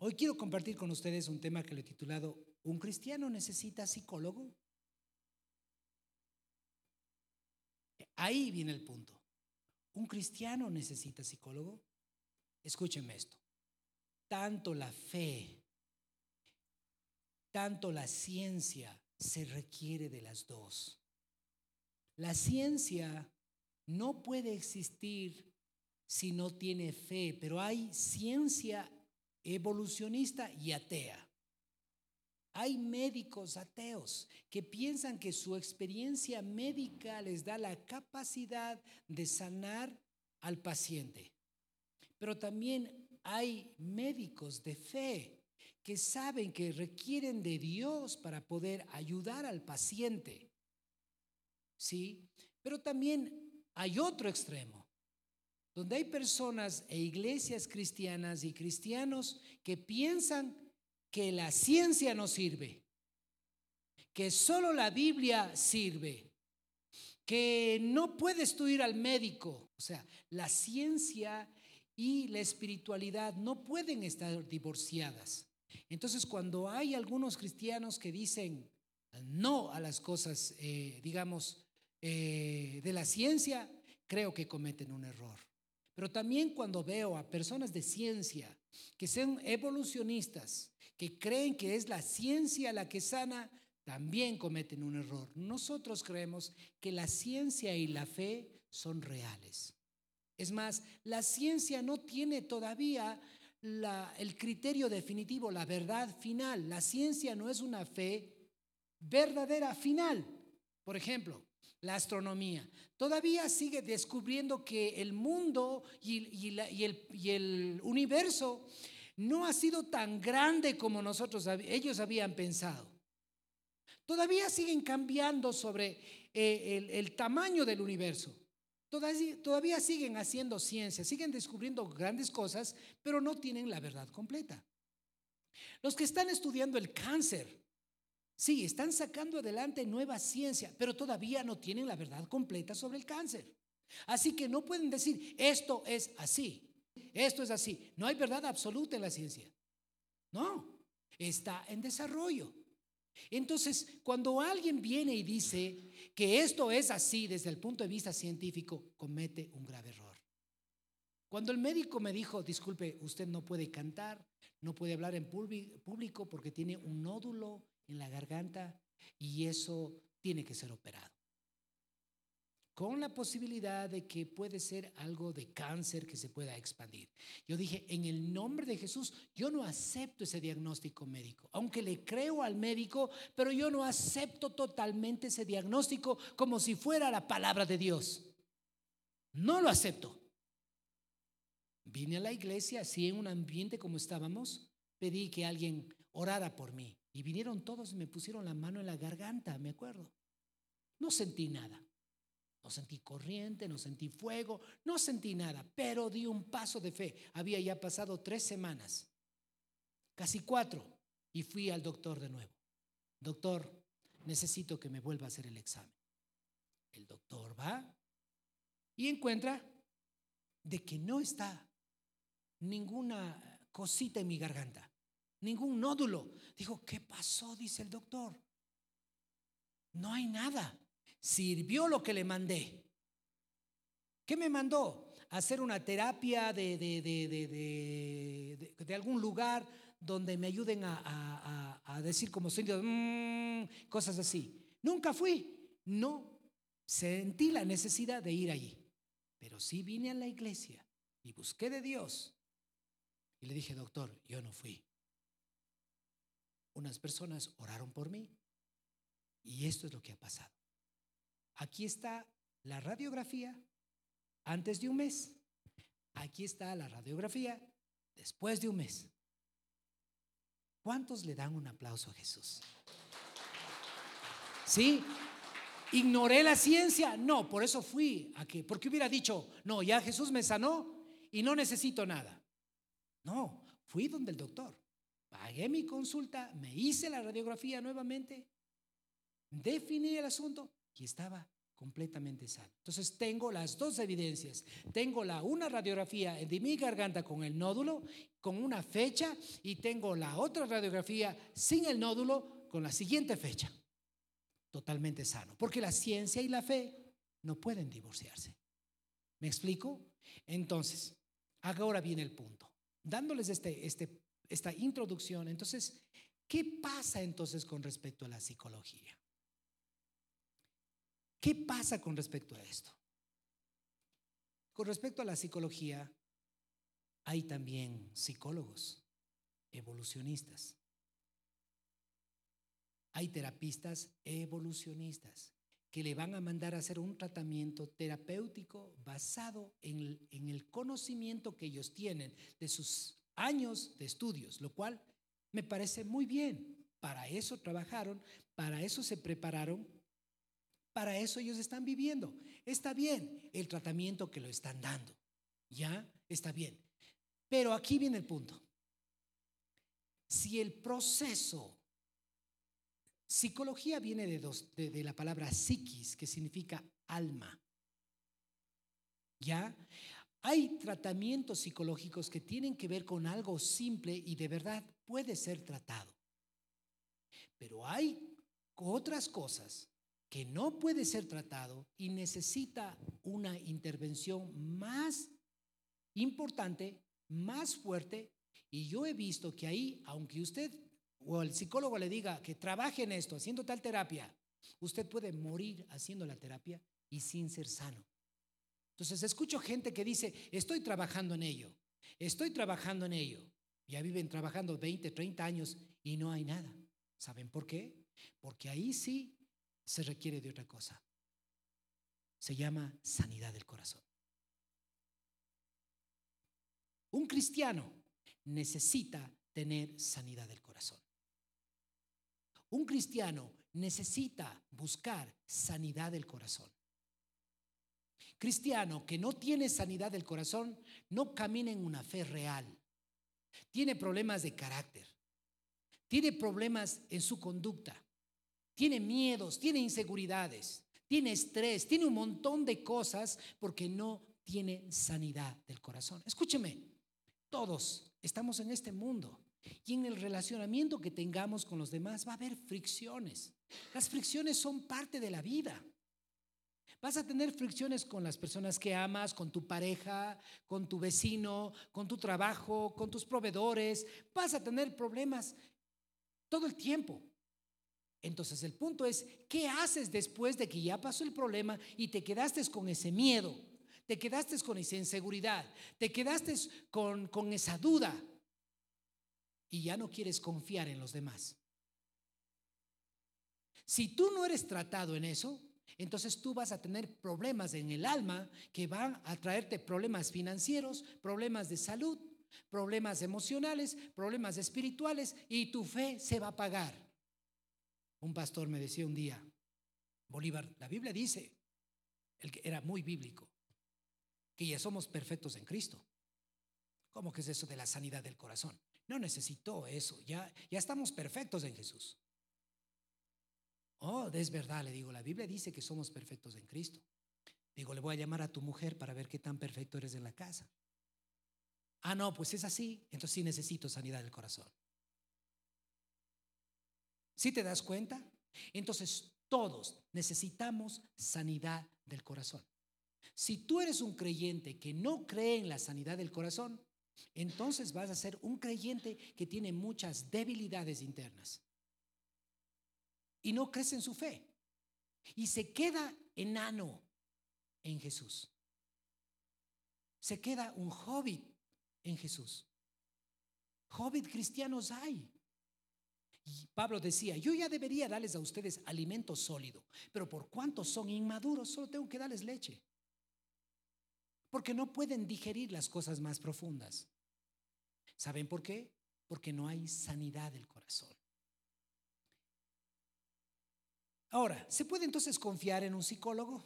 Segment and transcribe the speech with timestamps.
[0.00, 4.54] Hoy quiero compartir con ustedes un tema que le he titulado ¿Un cristiano necesita psicólogo?
[8.14, 9.12] Ahí viene el punto.
[9.94, 11.82] ¿Un cristiano necesita psicólogo?
[12.62, 13.36] Escúchenme esto.
[14.28, 15.64] Tanto la fe,
[17.50, 21.00] tanto la ciencia se requiere de las dos.
[22.16, 23.28] La ciencia
[23.86, 25.52] no puede existir
[26.06, 28.88] si no tiene fe, pero hay ciencia
[29.54, 31.26] evolucionista y atea.
[32.52, 39.96] Hay médicos ateos que piensan que su experiencia médica les da la capacidad de sanar
[40.40, 41.32] al paciente.
[42.18, 45.38] Pero también hay médicos de fe
[45.82, 50.50] que saben que requieren de Dios para poder ayudar al paciente.
[51.76, 52.28] ¿Sí?
[52.60, 54.87] Pero también hay otro extremo,
[55.78, 60.56] donde hay personas e iglesias cristianas y cristianos que piensan
[61.08, 62.82] que la ciencia no sirve,
[64.12, 66.32] que solo la Biblia sirve,
[67.24, 69.70] que no puedes tú ir al médico.
[69.76, 71.48] O sea, la ciencia
[71.94, 75.46] y la espiritualidad no pueden estar divorciadas.
[75.88, 78.68] Entonces, cuando hay algunos cristianos que dicen
[79.22, 81.64] no a las cosas, eh, digamos,
[82.00, 83.70] eh, de la ciencia,
[84.08, 85.47] creo que cometen un error.
[85.98, 88.56] Pero también cuando veo a personas de ciencia
[88.96, 93.50] que sean evolucionistas, que creen que es la ciencia la que sana,
[93.82, 95.28] también cometen un error.
[95.34, 99.74] Nosotros creemos que la ciencia y la fe son reales.
[100.36, 103.20] Es más, la ciencia no tiene todavía
[103.60, 106.68] el criterio definitivo, la verdad final.
[106.68, 108.52] La ciencia no es una fe
[109.00, 110.24] verdadera final.
[110.84, 111.42] Por ejemplo,
[111.80, 112.68] la astronomía.
[112.96, 118.66] Todavía sigue descubriendo que el mundo y, el, universo
[119.16, 122.86] no ha sido tan grande como nosotros, ellos habían pensado.
[124.04, 126.00] Todavía siguen cambiando sobre
[126.32, 128.34] eh, el, tamaño del universo.
[128.88, 134.64] Todavía, todavía siguen haciendo ciencia, siguen descubriendo grandes cosas, pero no tienen la verdad completa.
[135.82, 137.60] Los que están estudiando el cáncer,
[138.38, 143.04] Sí, están sacando adelante nueva ciencia, pero todavía no tienen la verdad completa sobre el
[143.04, 143.52] cáncer.
[144.06, 146.62] Así que no pueden decir, esto es así,
[147.12, 147.92] esto es así.
[147.96, 149.44] No hay verdad absoluta en la ciencia.
[150.30, 150.84] No,
[151.18, 152.54] está en desarrollo.
[153.28, 158.12] Entonces, cuando alguien viene y dice que esto es así desde el punto de vista
[158.12, 160.16] científico, comete un grave error.
[161.28, 164.24] Cuando el médico me dijo, disculpe, usted no puede cantar,
[164.60, 168.78] no puede hablar en público porque tiene un nódulo en la garganta
[169.18, 171.18] y eso tiene que ser operado.
[172.74, 177.08] Con la posibilidad de que puede ser algo de cáncer que se pueda expandir.
[177.44, 181.48] Yo dije, en el nombre de Jesús, yo no acepto ese diagnóstico médico.
[181.50, 187.10] Aunque le creo al médico, pero yo no acepto totalmente ese diagnóstico como si fuera
[187.10, 188.24] la palabra de Dios.
[189.32, 190.16] No lo acepto.
[191.84, 194.68] Vine a la iglesia, así en un ambiente como estábamos,
[195.00, 196.96] pedí que alguien orara por mí.
[197.18, 200.08] Y vinieron todos y me pusieron la mano en la garganta, me acuerdo.
[201.00, 201.84] No sentí nada.
[202.62, 207.16] No sentí corriente, no sentí fuego, no sentí nada, pero di un paso de fe.
[207.32, 209.08] Había ya pasado tres semanas,
[210.14, 210.86] casi cuatro,
[211.32, 212.54] y fui al doctor de nuevo.
[213.18, 213.68] Doctor,
[214.20, 215.98] necesito que me vuelva a hacer el examen.
[216.92, 217.96] El doctor va
[218.94, 219.60] y encuentra
[220.62, 221.68] de que no está
[222.60, 224.87] ninguna cosita en mi garganta
[225.40, 226.30] ningún nódulo.
[226.56, 227.54] Dijo, ¿qué pasó?
[227.56, 228.38] Dice el doctor.
[229.92, 230.78] No hay nada.
[231.20, 232.84] Sirvió lo que le mandé.
[234.24, 235.12] ¿Qué me mandó?
[235.30, 237.02] Hacer una terapia de, de,
[238.78, 239.66] de, algún lugar
[240.00, 244.54] donde me ayuden a, decir como sonido, mm", cosas así.
[244.82, 245.54] Nunca fui.
[245.84, 246.38] No
[246.84, 248.76] sentí la necesidad de ir allí.
[249.38, 250.84] Pero sí vine a la iglesia
[251.22, 252.34] y busqué de Dios.
[253.40, 254.87] Y le dije, doctor, yo no fui
[256.74, 258.28] unas personas oraron por mí.
[259.42, 260.52] Y esto es lo que ha pasado.
[261.56, 262.26] Aquí está
[262.64, 263.56] la radiografía
[264.44, 265.32] antes de un mes.
[266.14, 267.60] Aquí está la radiografía
[268.14, 269.06] después de un mes.
[270.82, 272.60] ¿Cuántos le dan un aplauso a Jesús?
[274.66, 275.04] ¿Sí?
[275.92, 277.16] ¿Ignoré la ciencia?
[277.16, 280.94] No, por eso fui a que, porque hubiera dicho, no, ya Jesús me sanó
[281.30, 282.40] y no necesito nada.
[283.24, 284.76] No, fui donde el doctor.
[285.28, 288.46] Pagué mi consulta, me hice la radiografía nuevamente,
[289.50, 291.46] definí el asunto y estaba
[291.78, 292.72] completamente sano.
[292.78, 294.64] Entonces tengo las dos evidencias.
[294.92, 298.02] Tengo la una radiografía de mi garganta con el nódulo,
[298.40, 303.70] con una fecha, y tengo la otra radiografía sin el nódulo con la siguiente fecha.
[304.70, 305.54] Totalmente sano.
[305.56, 308.54] Porque la ciencia y la fe no pueden divorciarse.
[309.38, 310.04] ¿Me explico?
[310.46, 311.14] Entonces,
[311.62, 312.68] ahora viene el punto.
[313.02, 314.17] Dándoles este, este,
[314.48, 316.00] esta introducción, entonces,
[316.46, 319.18] ¿qué pasa entonces con respecto a la psicología?
[321.40, 322.90] ¿Qué pasa con respecto a esto?
[324.72, 326.10] Con respecto a la psicología,
[327.24, 329.04] hay también psicólogos,
[329.72, 330.74] evolucionistas.
[333.12, 335.52] Hay terapistas evolucionistas
[335.90, 341.66] que le van a mandar a hacer un tratamiento terapéutico basado en el, conocimiento que
[341.66, 345.00] ellos tienen de sus años de estudios, lo cual
[345.52, 346.76] me parece muy bien.
[347.00, 348.22] Para eso trabajaron,
[348.54, 349.86] para eso se prepararon
[350.98, 352.34] para eso ellos están viviendo.
[352.66, 355.16] Está bien el tratamiento que lo están dando.
[355.70, 356.04] ¿Ya?
[356.28, 356.76] Está bien.
[357.48, 358.60] Pero aquí viene el punto.
[360.26, 361.78] Si el proceso,
[363.28, 367.56] psicología viene de, la palabra psiquis, que significa alma.
[369.38, 369.72] ¿Ya?
[370.42, 375.64] Hay tratamientos psicológicos que tienen que ver con algo simple y de verdad puede ser
[375.64, 376.14] tratado.
[377.56, 378.18] Pero hay
[378.76, 379.88] otras cosas
[380.28, 385.28] que no puede ser tratado y necesita una intervención más
[386.14, 388.30] importante, más fuerte.
[388.70, 390.72] Y yo he visto que ahí, aunque usted
[391.24, 394.32] o el psicólogo le diga que trabaje en esto, haciendo tal terapia,
[394.80, 396.80] usted puede morir haciendo la terapia
[397.10, 398.04] y sin ser sano.
[398.98, 401.72] Entonces escucho gente que dice, estoy trabajando en ello,
[402.18, 403.48] estoy trabajando en ello.
[403.86, 406.74] Ya viven trabajando 20, 30 años y no hay nada.
[407.16, 407.94] ¿Saben por qué?
[408.40, 409.38] Porque ahí sí
[409.84, 411.00] se requiere de otra cosa.
[412.40, 414.02] Se llama sanidad del corazón.
[417.12, 418.02] Un cristiano
[418.46, 421.00] necesita tener sanidad del corazón.
[422.70, 426.68] Un cristiano necesita buscar sanidad del corazón.
[428.38, 430.78] Cristiano que no tiene sanidad del corazón
[431.10, 432.64] no camina en una fe real.
[433.70, 435.06] Tiene problemas de carácter.
[436.06, 437.94] Tiene problemas en su conducta
[438.78, 445.52] tiene miedos, tiene inseguridades, tiene estrés, tiene un montón de cosas porque no tiene sanidad
[445.66, 446.22] del corazón.
[446.24, 446.78] Escúcheme,
[447.50, 449.40] todos estamos en este mundo
[449.84, 453.52] y en el relacionamiento que tengamos con los demás va a haber fricciones.
[453.92, 455.82] Las fricciones son parte de la vida.
[457.00, 460.36] Vas a tener fricciones con las personas que amas, con tu pareja,
[460.66, 464.04] con tu vecino, con tu trabajo, con tus proveedores.
[464.34, 465.54] Vas a tener problemas
[466.48, 467.22] todo el tiempo.
[468.20, 472.24] Entonces el punto es, ¿qué haces después de que ya pasó el problema y te
[472.24, 473.64] quedaste con ese miedo?
[474.06, 476.54] Te quedaste con esa inseguridad, te quedaste
[476.90, 478.12] con, con esa duda
[479.70, 481.54] y ya no quieres confiar en los demás.
[483.84, 485.60] Si tú no eres tratado en eso,
[485.98, 491.04] entonces tú vas a tener problemas en el alma que van a traerte problemas financieros,
[491.20, 492.18] problemas de salud,
[492.70, 496.94] problemas emocionales, problemas espirituales y tu fe se va a apagar.
[498.20, 499.42] Un pastor me decía un día,
[500.28, 501.52] Bolívar, la Biblia dice,
[502.40, 503.48] el que era muy bíblico,
[504.56, 506.00] que ya somos perfectos en Cristo.
[507.12, 508.78] ¿Cómo que es eso de la sanidad del corazón?
[509.08, 512.18] No necesito eso, ya, ya estamos perfectos en Jesús.
[514.00, 517.00] Oh, es verdad, le digo, la Biblia dice que somos perfectos en Cristo.
[517.74, 520.24] Digo, le voy a llamar a tu mujer para ver qué tan perfecto eres en
[520.24, 520.68] la casa.
[522.02, 524.66] Ah, no, pues es así, entonces sí necesito sanidad del corazón.
[527.34, 528.22] ¿Sí te das cuenta?
[528.72, 532.64] Entonces todos necesitamos sanidad del corazón.
[533.34, 536.80] Si tú eres un creyente que no cree en la sanidad del corazón,
[537.34, 541.62] entonces vas a ser un creyente que tiene muchas debilidades internas.
[543.42, 544.46] Y no crece en su fe.
[545.34, 547.00] Y se queda enano
[547.82, 548.50] en Jesús.
[550.20, 551.44] Se queda un hobbit
[552.04, 552.66] en Jesús.
[553.90, 555.30] Hobbit cristianos hay.
[556.74, 561.70] Pablo decía, yo ya debería darles a ustedes alimento sólido, pero por cuanto son inmaduros,
[561.70, 562.82] solo tengo que darles leche.
[564.50, 567.06] Porque no pueden digerir las cosas más profundas.
[568.16, 568.90] ¿Saben por qué?
[569.26, 571.17] Porque no hay sanidad del corazón.
[574.30, 576.64] Ahora, ¿se puede entonces confiar en un psicólogo?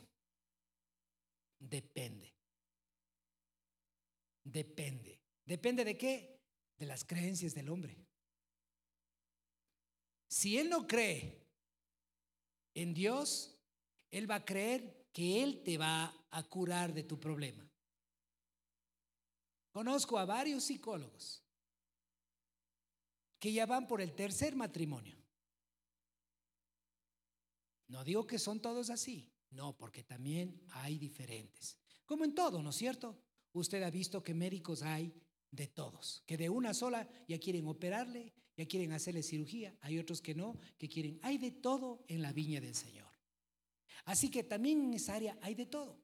[1.58, 2.34] Depende.
[4.44, 5.20] Depende.
[5.44, 6.40] ¿Depende de qué?
[6.76, 7.96] De las creencias del hombre.
[10.28, 11.46] Si él no cree
[12.74, 13.52] en Dios,
[14.10, 17.68] él va a creer que Él te va a curar de tu problema.
[19.72, 21.42] Conozco a varios psicólogos
[23.38, 25.21] que ya van por el tercer matrimonio.
[27.92, 31.76] No digo que son todos así, no, porque también hay diferentes.
[32.06, 33.20] Como en todo, ¿no es cierto?
[33.52, 35.12] Usted ha visto que médicos hay
[35.50, 40.22] de todos, que de una sola ya quieren operarle, ya quieren hacerle cirugía, hay otros
[40.22, 43.12] que no, que quieren, hay de todo en la viña del Señor.
[44.06, 46.02] Así que también en esa área hay de todo.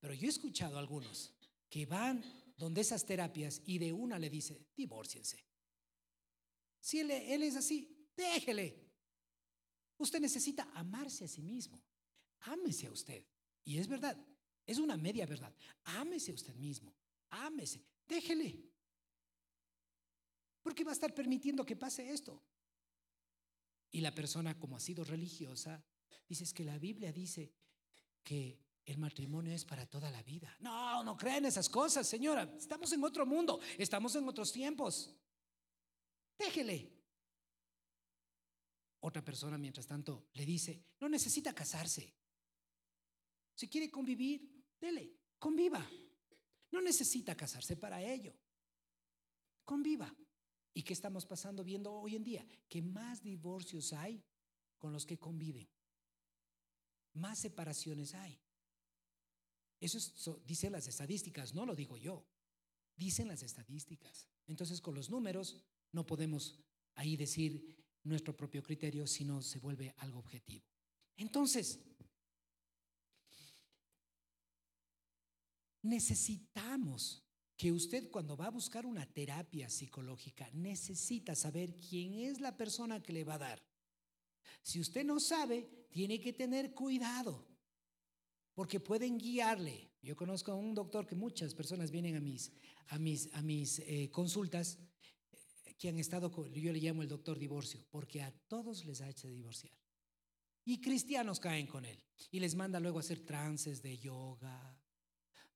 [0.00, 1.32] Pero yo he escuchado a algunos
[1.68, 2.24] que van
[2.56, 5.46] donde esas terapias y de una le dice, divórciense.
[6.80, 8.81] Si él, él es así, déjele.
[10.02, 11.80] Usted necesita amarse a sí mismo.
[12.40, 13.24] Ámese a usted.
[13.64, 14.16] Y es verdad,
[14.66, 15.54] es una media verdad.
[15.84, 16.92] Ámese a usted mismo.
[17.30, 17.84] Ámese.
[18.06, 18.68] Déjele.
[20.60, 22.42] Porque va a estar permitiendo que pase esto.
[23.92, 25.84] Y la persona, como ha sido religiosa,
[26.28, 27.52] dice que la Biblia dice
[28.24, 30.56] que el matrimonio es para toda la vida.
[30.58, 32.42] No, no crean esas cosas, señora.
[32.58, 35.14] Estamos en otro mundo, estamos en otros tiempos.
[36.36, 37.01] Déjele.
[39.04, 42.14] Otra persona, mientras tanto, le dice, no necesita casarse.
[43.54, 45.84] Si quiere convivir, dele, conviva.
[46.70, 48.32] No necesita casarse para ello.
[49.64, 50.14] Conviva.
[50.72, 52.46] ¿Y qué estamos pasando viendo hoy en día?
[52.68, 54.24] Que más divorcios hay
[54.78, 55.68] con los que conviven.
[57.14, 58.40] Más separaciones hay.
[59.80, 62.24] Eso dicen las estadísticas, no lo digo yo.
[62.96, 64.28] Dicen las estadísticas.
[64.46, 66.60] Entonces, con los números no podemos
[66.94, 70.64] ahí decir nuestro propio criterio, sino se vuelve algo objetivo.
[71.16, 71.78] Entonces,
[75.82, 77.22] necesitamos
[77.56, 83.02] que usted cuando va a buscar una terapia psicológica necesita saber quién es la persona
[83.02, 83.62] que le va a dar.
[84.62, 87.46] Si usted no sabe, tiene que tener cuidado,
[88.54, 89.90] porque pueden guiarle.
[90.02, 92.50] Yo conozco a un doctor que muchas personas vienen a mis,
[92.88, 94.78] a mis, a mis eh, consultas
[95.82, 99.26] que han estado, yo le llamo el doctor divorcio, porque a todos les ha hecho
[99.26, 99.76] divorciar.
[100.64, 104.80] Y cristianos caen con él y les manda luego a hacer trances de yoga,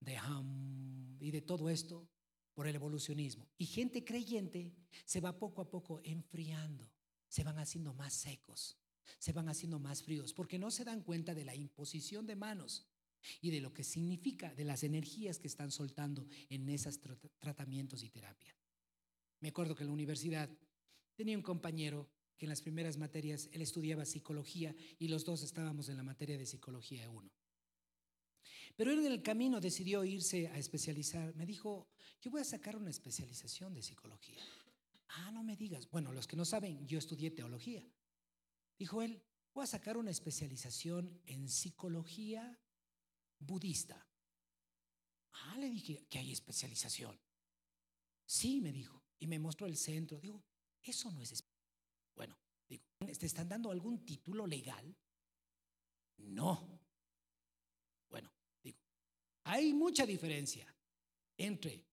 [0.00, 2.10] de ham y de todo esto
[2.54, 3.48] por el evolucionismo.
[3.56, 6.92] Y gente creyente se va poco a poco enfriando,
[7.28, 8.76] se van haciendo más secos,
[9.20, 12.88] se van haciendo más fríos, porque no se dan cuenta de la imposición de manos
[13.40, 16.98] y de lo que significa, de las energías que están soltando en esos
[17.38, 18.65] tratamientos y terapias.
[19.40, 20.50] Me acuerdo que en la universidad
[21.14, 25.88] tenía un compañero que en las primeras materias él estudiaba psicología y los dos estábamos
[25.88, 27.30] en la materia de psicología 1.
[28.76, 31.34] Pero él en el camino decidió irse a especializar.
[31.34, 31.88] Me dijo,
[32.20, 34.42] yo voy a sacar una especialización de psicología.
[35.08, 35.88] Ah, no me digas.
[35.88, 37.82] Bueno, los que no saben, yo estudié teología.
[38.78, 39.22] Dijo él,
[39.54, 42.60] voy a sacar una especialización en psicología
[43.38, 44.06] budista.
[45.32, 47.18] Ah, le dije, que hay especialización.
[48.26, 49.05] Sí, me dijo.
[49.18, 50.20] Y me mostró el centro.
[50.20, 50.42] Digo,
[50.82, 51.44] eso no es...
[52.14, 54.96] Bueno, digo, ¿te están dando algún título legal?
[56.18, 56.76] No.
[59.48, 60.66] Hay mucha diferencia
[61.36, 61.86] entre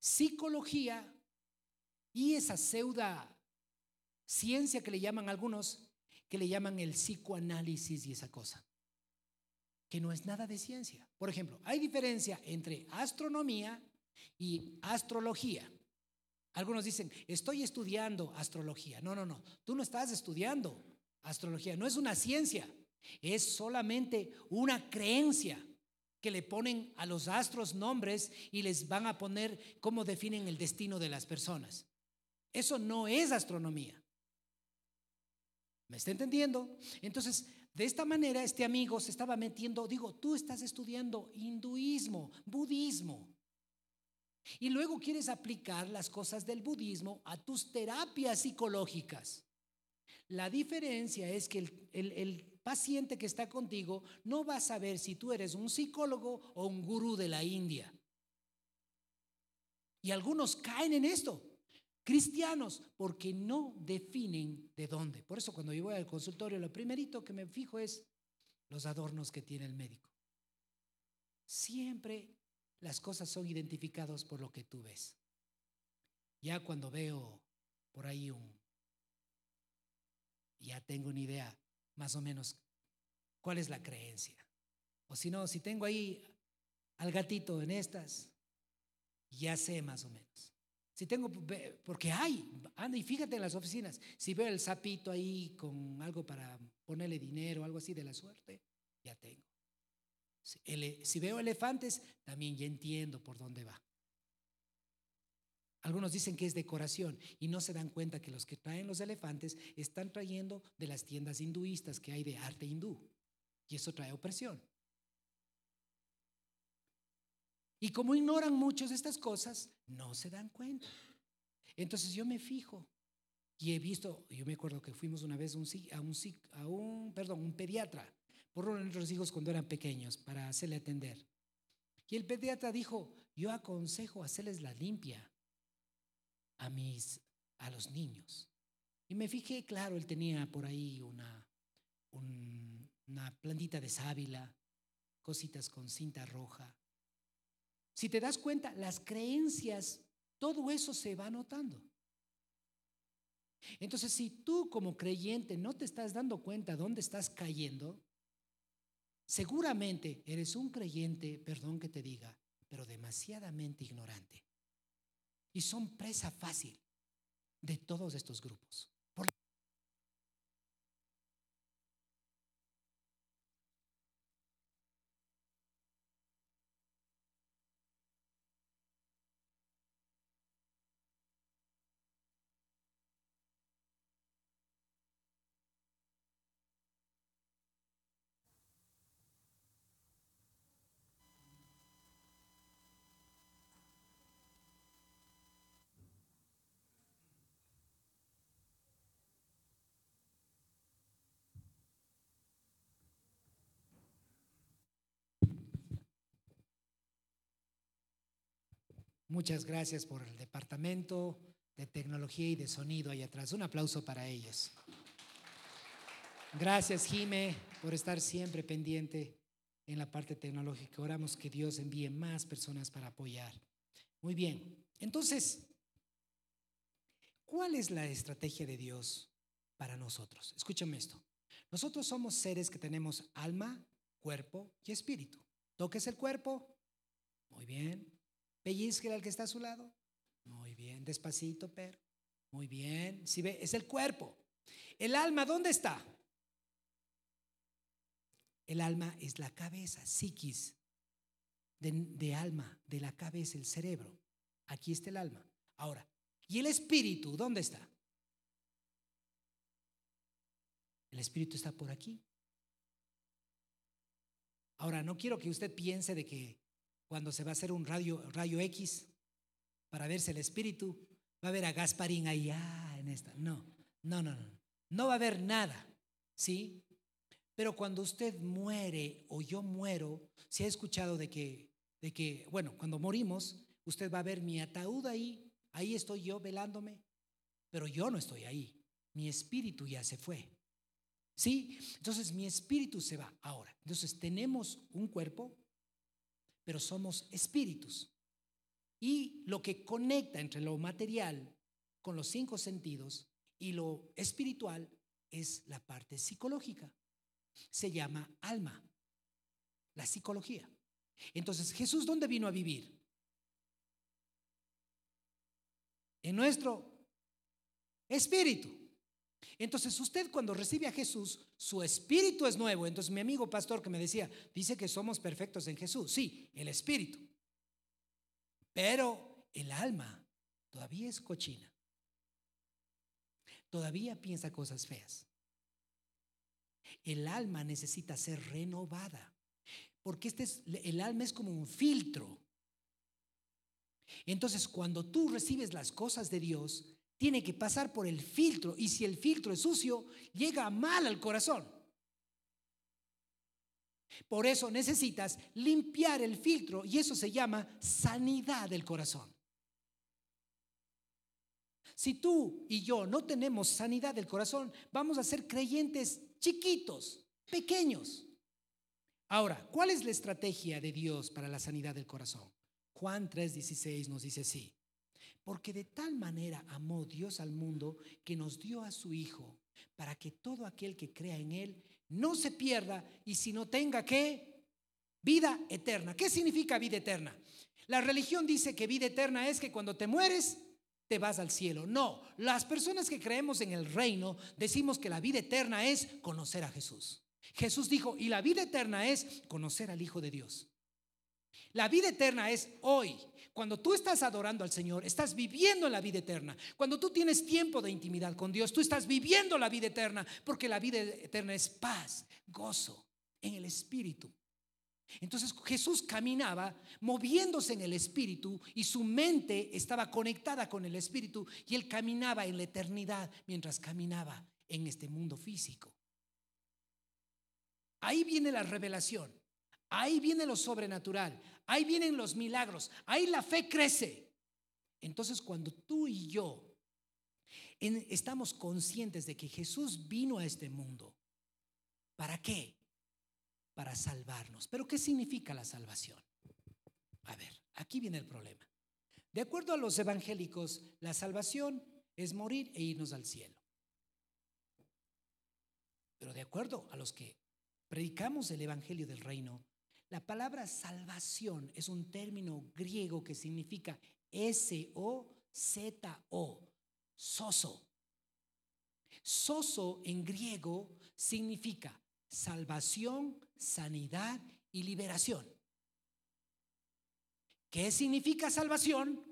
[0.00, 1.14] psicología
[2.12, 3.32] y esa pseuda
[4.26, 5.88] ciencia que le llaman algunos,
[6.28, 8.64] que le llaman el psicoanálisis y esa cosa,
[9.88, 11.08] que no es nada de ciencia.
[11.16, 13.80] Por ejemplo, hay diferencia entre astronomía
[14.36, 15.70] y astrología.
[16.54, 19.00] Algunos dicen, estoy estudiando astrología.
[19.00, 20.84] No, no, no, tú no estás estudiando
[21.22, 22.68] astrología, no es una ciencia,
[23.20, 25.64] es solamente una creencia
[26.20, 30.58] que le ponen a los astros nombres y les van a poner cómo definen el
[30.58, 31.86] destino de las personas.
[32.52, 34.02] Eso no es astronomía.
[35.88, 36.76] ¿Me está entendiendo?
[37.00, 43.34] Entonces, de esta manera, este amigo se estaba metiendo, digo, tú estás estudiando hinduismo, budismo,
[44.58, 49.44] y luego quieres aplicar las cosas del budismo a tus terapias psicológicas.
[50.28, 55.32] La diferencia es que el, paciente que está contigo no va a saber si tú
[55.32, 57.92] eres un psicólogo o un gurú de la India.
[60.02, 61.42] Y algunos caen en esto,
[62.04, 65.22] cristianos, porque no definen de dónde.
[65.22, 68.04] Por eso cuando yo voy al consultorio, lo primerito que me fijo es
[68.68, 70.10] los adornos que tiene el médico.
[71.46, 72.39] Siempre
[72.80, 75.14] las cosas son identificadas por lo que tú ves.
[76.40, 77.40] Ya cuando veo
[77.92, 78.58] por ahí un
[80.60, 81.58] ya tengo una idea
[81.96, 82.56] más o menos
[83.40, 84.36] cuál es la creencia.
[85.08, 86.22] O si no, si tengo ahí
[86.98, 88.30] al gatito en estas,
[89.30, 90.52] ya sé más o menos.
[90.92, 91.32] Si tengo,
[91.84, 92.44] porque hay,
[92.76, 97.18] anda y fíjate en las oficinas, si veo el sapito ahí con algo para ponerle
[97.18, 98.60] dinero, algo así de la suerte,
[99.02, 99.49] ya tengo.
[101.02, 103.80] Si veo elefantes, también ya entiendo por dónde va.
[105.82, 109.00] Algunos dicen que es decoración y no se dan cuenta que los que traen los
[109.00, 113.00] elefantes están trayendo de las tiendas hinduistas que hay de arte hindú.
[113.66, 114.60] Y eso trae opresión.
[117.78, 120.86] Y como ignoran muchos de estas cosas, no se dan cuenta.
[121.76, 122.86] Entonces yo me fijo
[123.56, 125.66] y he visto, yo me acuerdo que fuimos una vez a un,
[126.52, 128.19] a a un pediatra
[128.54, 131.26] uno de nuestros hijos cuando eran pequeños para hacerle atender.
[132.08, 135.30] Y el pediatra dijo, yo aconsejo hacerles la limpia
[136.58, 137.20] a mis
[137.58, 138.48] a los niños.
[139.08, 141.46] Y me fijé, claro, él tenía por ahí una,
[142.12, 144.54] una plantita de sábila,
[145.20, 146.74] cositas con cinta roja.
[147.92, 150.00] Si te das cuenta, las creencias,
[150.38, 151.82] todo eso se va notando.
[153.78, 158.00] Entonces, si tú como creyente no te estás dando cuenta dónde estás cayendo,
[159.30, 162.36] seguramente eres un creyente, perdón que te diga,
[162.68, 164.44] pero demasiadamente ignorante.
[165.52, 166.76] Y son presa fácil
[167.60, 168.89] de todos estos grupos.
[209.30, 211.38] Muchas gracias por el departamento
[211.76, 213.52] de tecnología y de sonido ahí atrás.
[213.52, 214.72] Un aplauso para ellos.
[216.58, 219.38] Gracias, Jime, por estar siempre pendiente
[219.86, 221.00] en la parte tecnológica.
[221.00, 223.52] Oramos que Dios envíe más personas para apoyar.
[224.20, 224.84] Muy bien.
[224.98, 225.64] Entonces,
[227.44, 229.30] ¿cuál es la estrategia de Dios
[229.76, 230.52] para nosotros?
[230.56, 231.22] Escúchame esto.
[231.70, 233.86] Nosotros somos seres que tenemos alma,
[234.18, 235.38] cuerpo y espíritu.
[235.76, 236.76] ¿Toques el cuerpo?
[237.50, 238.19] Muy bien.
[238.62, 239.90] Pellizque al que está a su lado.
[240.44, 241.98] Muy bien, despacito, pero.
[242.50, 243.26] Muy bien.
[243.26, 244.36] Si ve, es el cuerpo.
[244.98, 246.04] El alma, ¿dónde está?
[248.66, 250.74] El alma es la cabeza, psiquis,
[251.78, 254.16] de, de, alma, de la cabeza, el cerebro.
[254.66, 255.44] Aquí está el alma.
[255.76, 256.06] Ahora,
[256.46, 257.88] ¿y el espíritu dónde está?
[261.10, 262.20] El espíritu está por aquí.
[264.76, 266.56] Ahora, no quiero que usted piense de que
[267.10, 269.04] cuando se va a hacer un rayo, rayo X
[269.88, 270.96] para verse el espíritu,
[271.44, 273.34] va a ver a Gasparín ahí, ah, en esta.
[273.34, 273.66] No,
[274.02, 274.60] no, no, no.
[274.90, 275.92] No va a haber nada,
[276.36, 276.84] ¿sí?
[277.56, 281.68] Pero cuando usted muere o yo muero, se ha escuchado de que,
[282.00, 286.38] de que, bueno, cuando morimos, usted va a ver mi ataúd ahí, ahí estoy yo
[286.38, 287.02] velándome,
[287.70, 288.72] pero yo no estoy ahí.
[289.14, 290.48] Mi espíritu ya se fue.
[291.34, 291.76] ¿Sí?
[291.96, 293.74] Entonces mi espíritu se va ahora.
[293.84, 295.56] Entonces tenemos un cuerpo,
[296.70, 298.08] pero somos espíritus.
[299.00, 301.52] Y lo que conecta entre lo material
[302.00, 303.28] con los cinco sentidos
[303.58, 304.88] y lo espiritual
[305.32, 306.88] es la parte psicológica.
[307.72, 308.88] Se llama alma,
[309.96, 310.70] la psicología.
[311.34, 312.96] Entonces, Jesús, ¿dónde vino a vivir?
[316.22, 316.88] En nuestro
[318.08, 318.79] espíritu.
[319.58, 322.86] Entonces usted cuando recibe a Jesús, su espíritu es nuevo.
[322.86, 326.12] Entonces mi amigo pastor que me decía, dice que somos perfectos en Jesús.
[326.12, 327.18] Sí, el espíritu.
[328.72, 330.24] Pero el alma
[330.70, 331.70] todavía es cochina.
[333.68, 335.26] Todavía piensa cosas feas.
[337.04, 339.32] El alma necesita ser renovada.
[340.02, 342.38] Porque este es, el alma es como un filtro.
[344.26, 346.86] Entonces, cuando tú recibes las cosas de Dios,
[347.20, 351.20] tiene que pasar por el filtro y si el filtro es sucio, llega mal al
[351.20, 351.68] corazón.
[354.26, 359.30] Por eso necesitas limpiar el filtro y eso se llama sanidad del corazón.
[361.94, 368.24] Si tú y yo no tenemos sanidad del corazón, vamos a ser creyentes chiquitos, pequeños.
[369.28, 372.50] Ahora, ¿cuál es la estrategia de Dios para la sanidad del corazón?
[372.94, 374.79] Juan 3:16 nos dice así.
[375.42, 379.58] Porque de tal manera amó Dios al mundo que nos dio a su Hijo,
[379.96, 384.04] para que todo aquel que crea en Él no se pierda y si no tenga
[384.04, 384.64] que
[385.22, 386.14] vida eterna.
[386.16, 387.36] ¿Qué significa vida eterna?
[387.86, 390.58] La religión dice que vida eterna es que cuando te mueres
[391.08, 391.86] te vas al cielo.
[391.86, 396.62] No, las personas que creemos en el reino decimos que la vida eterna es conocer
[396.62, 397.24] a Jesús.
[397.54, 400.68] Jesús dijo, y la vida eterna es conocer al Hijo de Dios.
[401.72, 403.16] La vida eterna es hoy.
[403.52, 406.56] Cuando tú estás adorando al Señor, estás viviendo la vida eterna.
[406.76, 410.68] Cuando tú tienes tiempo de intimidad con Dios, tú estás viviendo la vida eterna, porque
[410.68, 413.06] la vida eterna es paz, gozo
[413.40, 414.32] en el Espíritu.
[415.20, 421.46] Entonces Jesús caminaba moviéndose en el Espíritu y su mente estaba conectada con el Espíritu
[421.66, 425.92] y él caminaba en la eternidad mientras caminaba en este mundo físico.
[428.00, 429.40] Ahí viene la revelación.
[429.92, 434.28] Ahí viene lo sobrenatural, ahí vienen los milagros, ahí la fe crece.
[435.00, 436.66] Entonces cuando tú y yo
[437.78, 441.14] estamos conscientes de que Jesús vino a este mundo,
[442.16, 442.76] ¿para qué?
[443.72, 444.66] Para salvarnos.
[444.66, 446.18] Pero ¿qué significa la salvación?
[447.26, 448.66] A ver, aquí viene el problema.
[449.32, 451.84] De acuerdo a los evangélicos, la salvación
[452.16, 453.62] es morir e irnos al cielo.
[456.18, 457.38] Pero de acuerdo a los que
[457.86, 459.64] predicamos el Evangelio del Reino,
[460.10, 463.98] la palabra salvación es un término griego que significa
[464.30, 465.28] S-O-Z-O,
[467.14, 467.86] soso.
[469.22, 474.40] Soso en griego significa salvación, sanidad
[474.72, 475.48] y liberación.
[477.70, 479.24] ¿Qué significa salvación?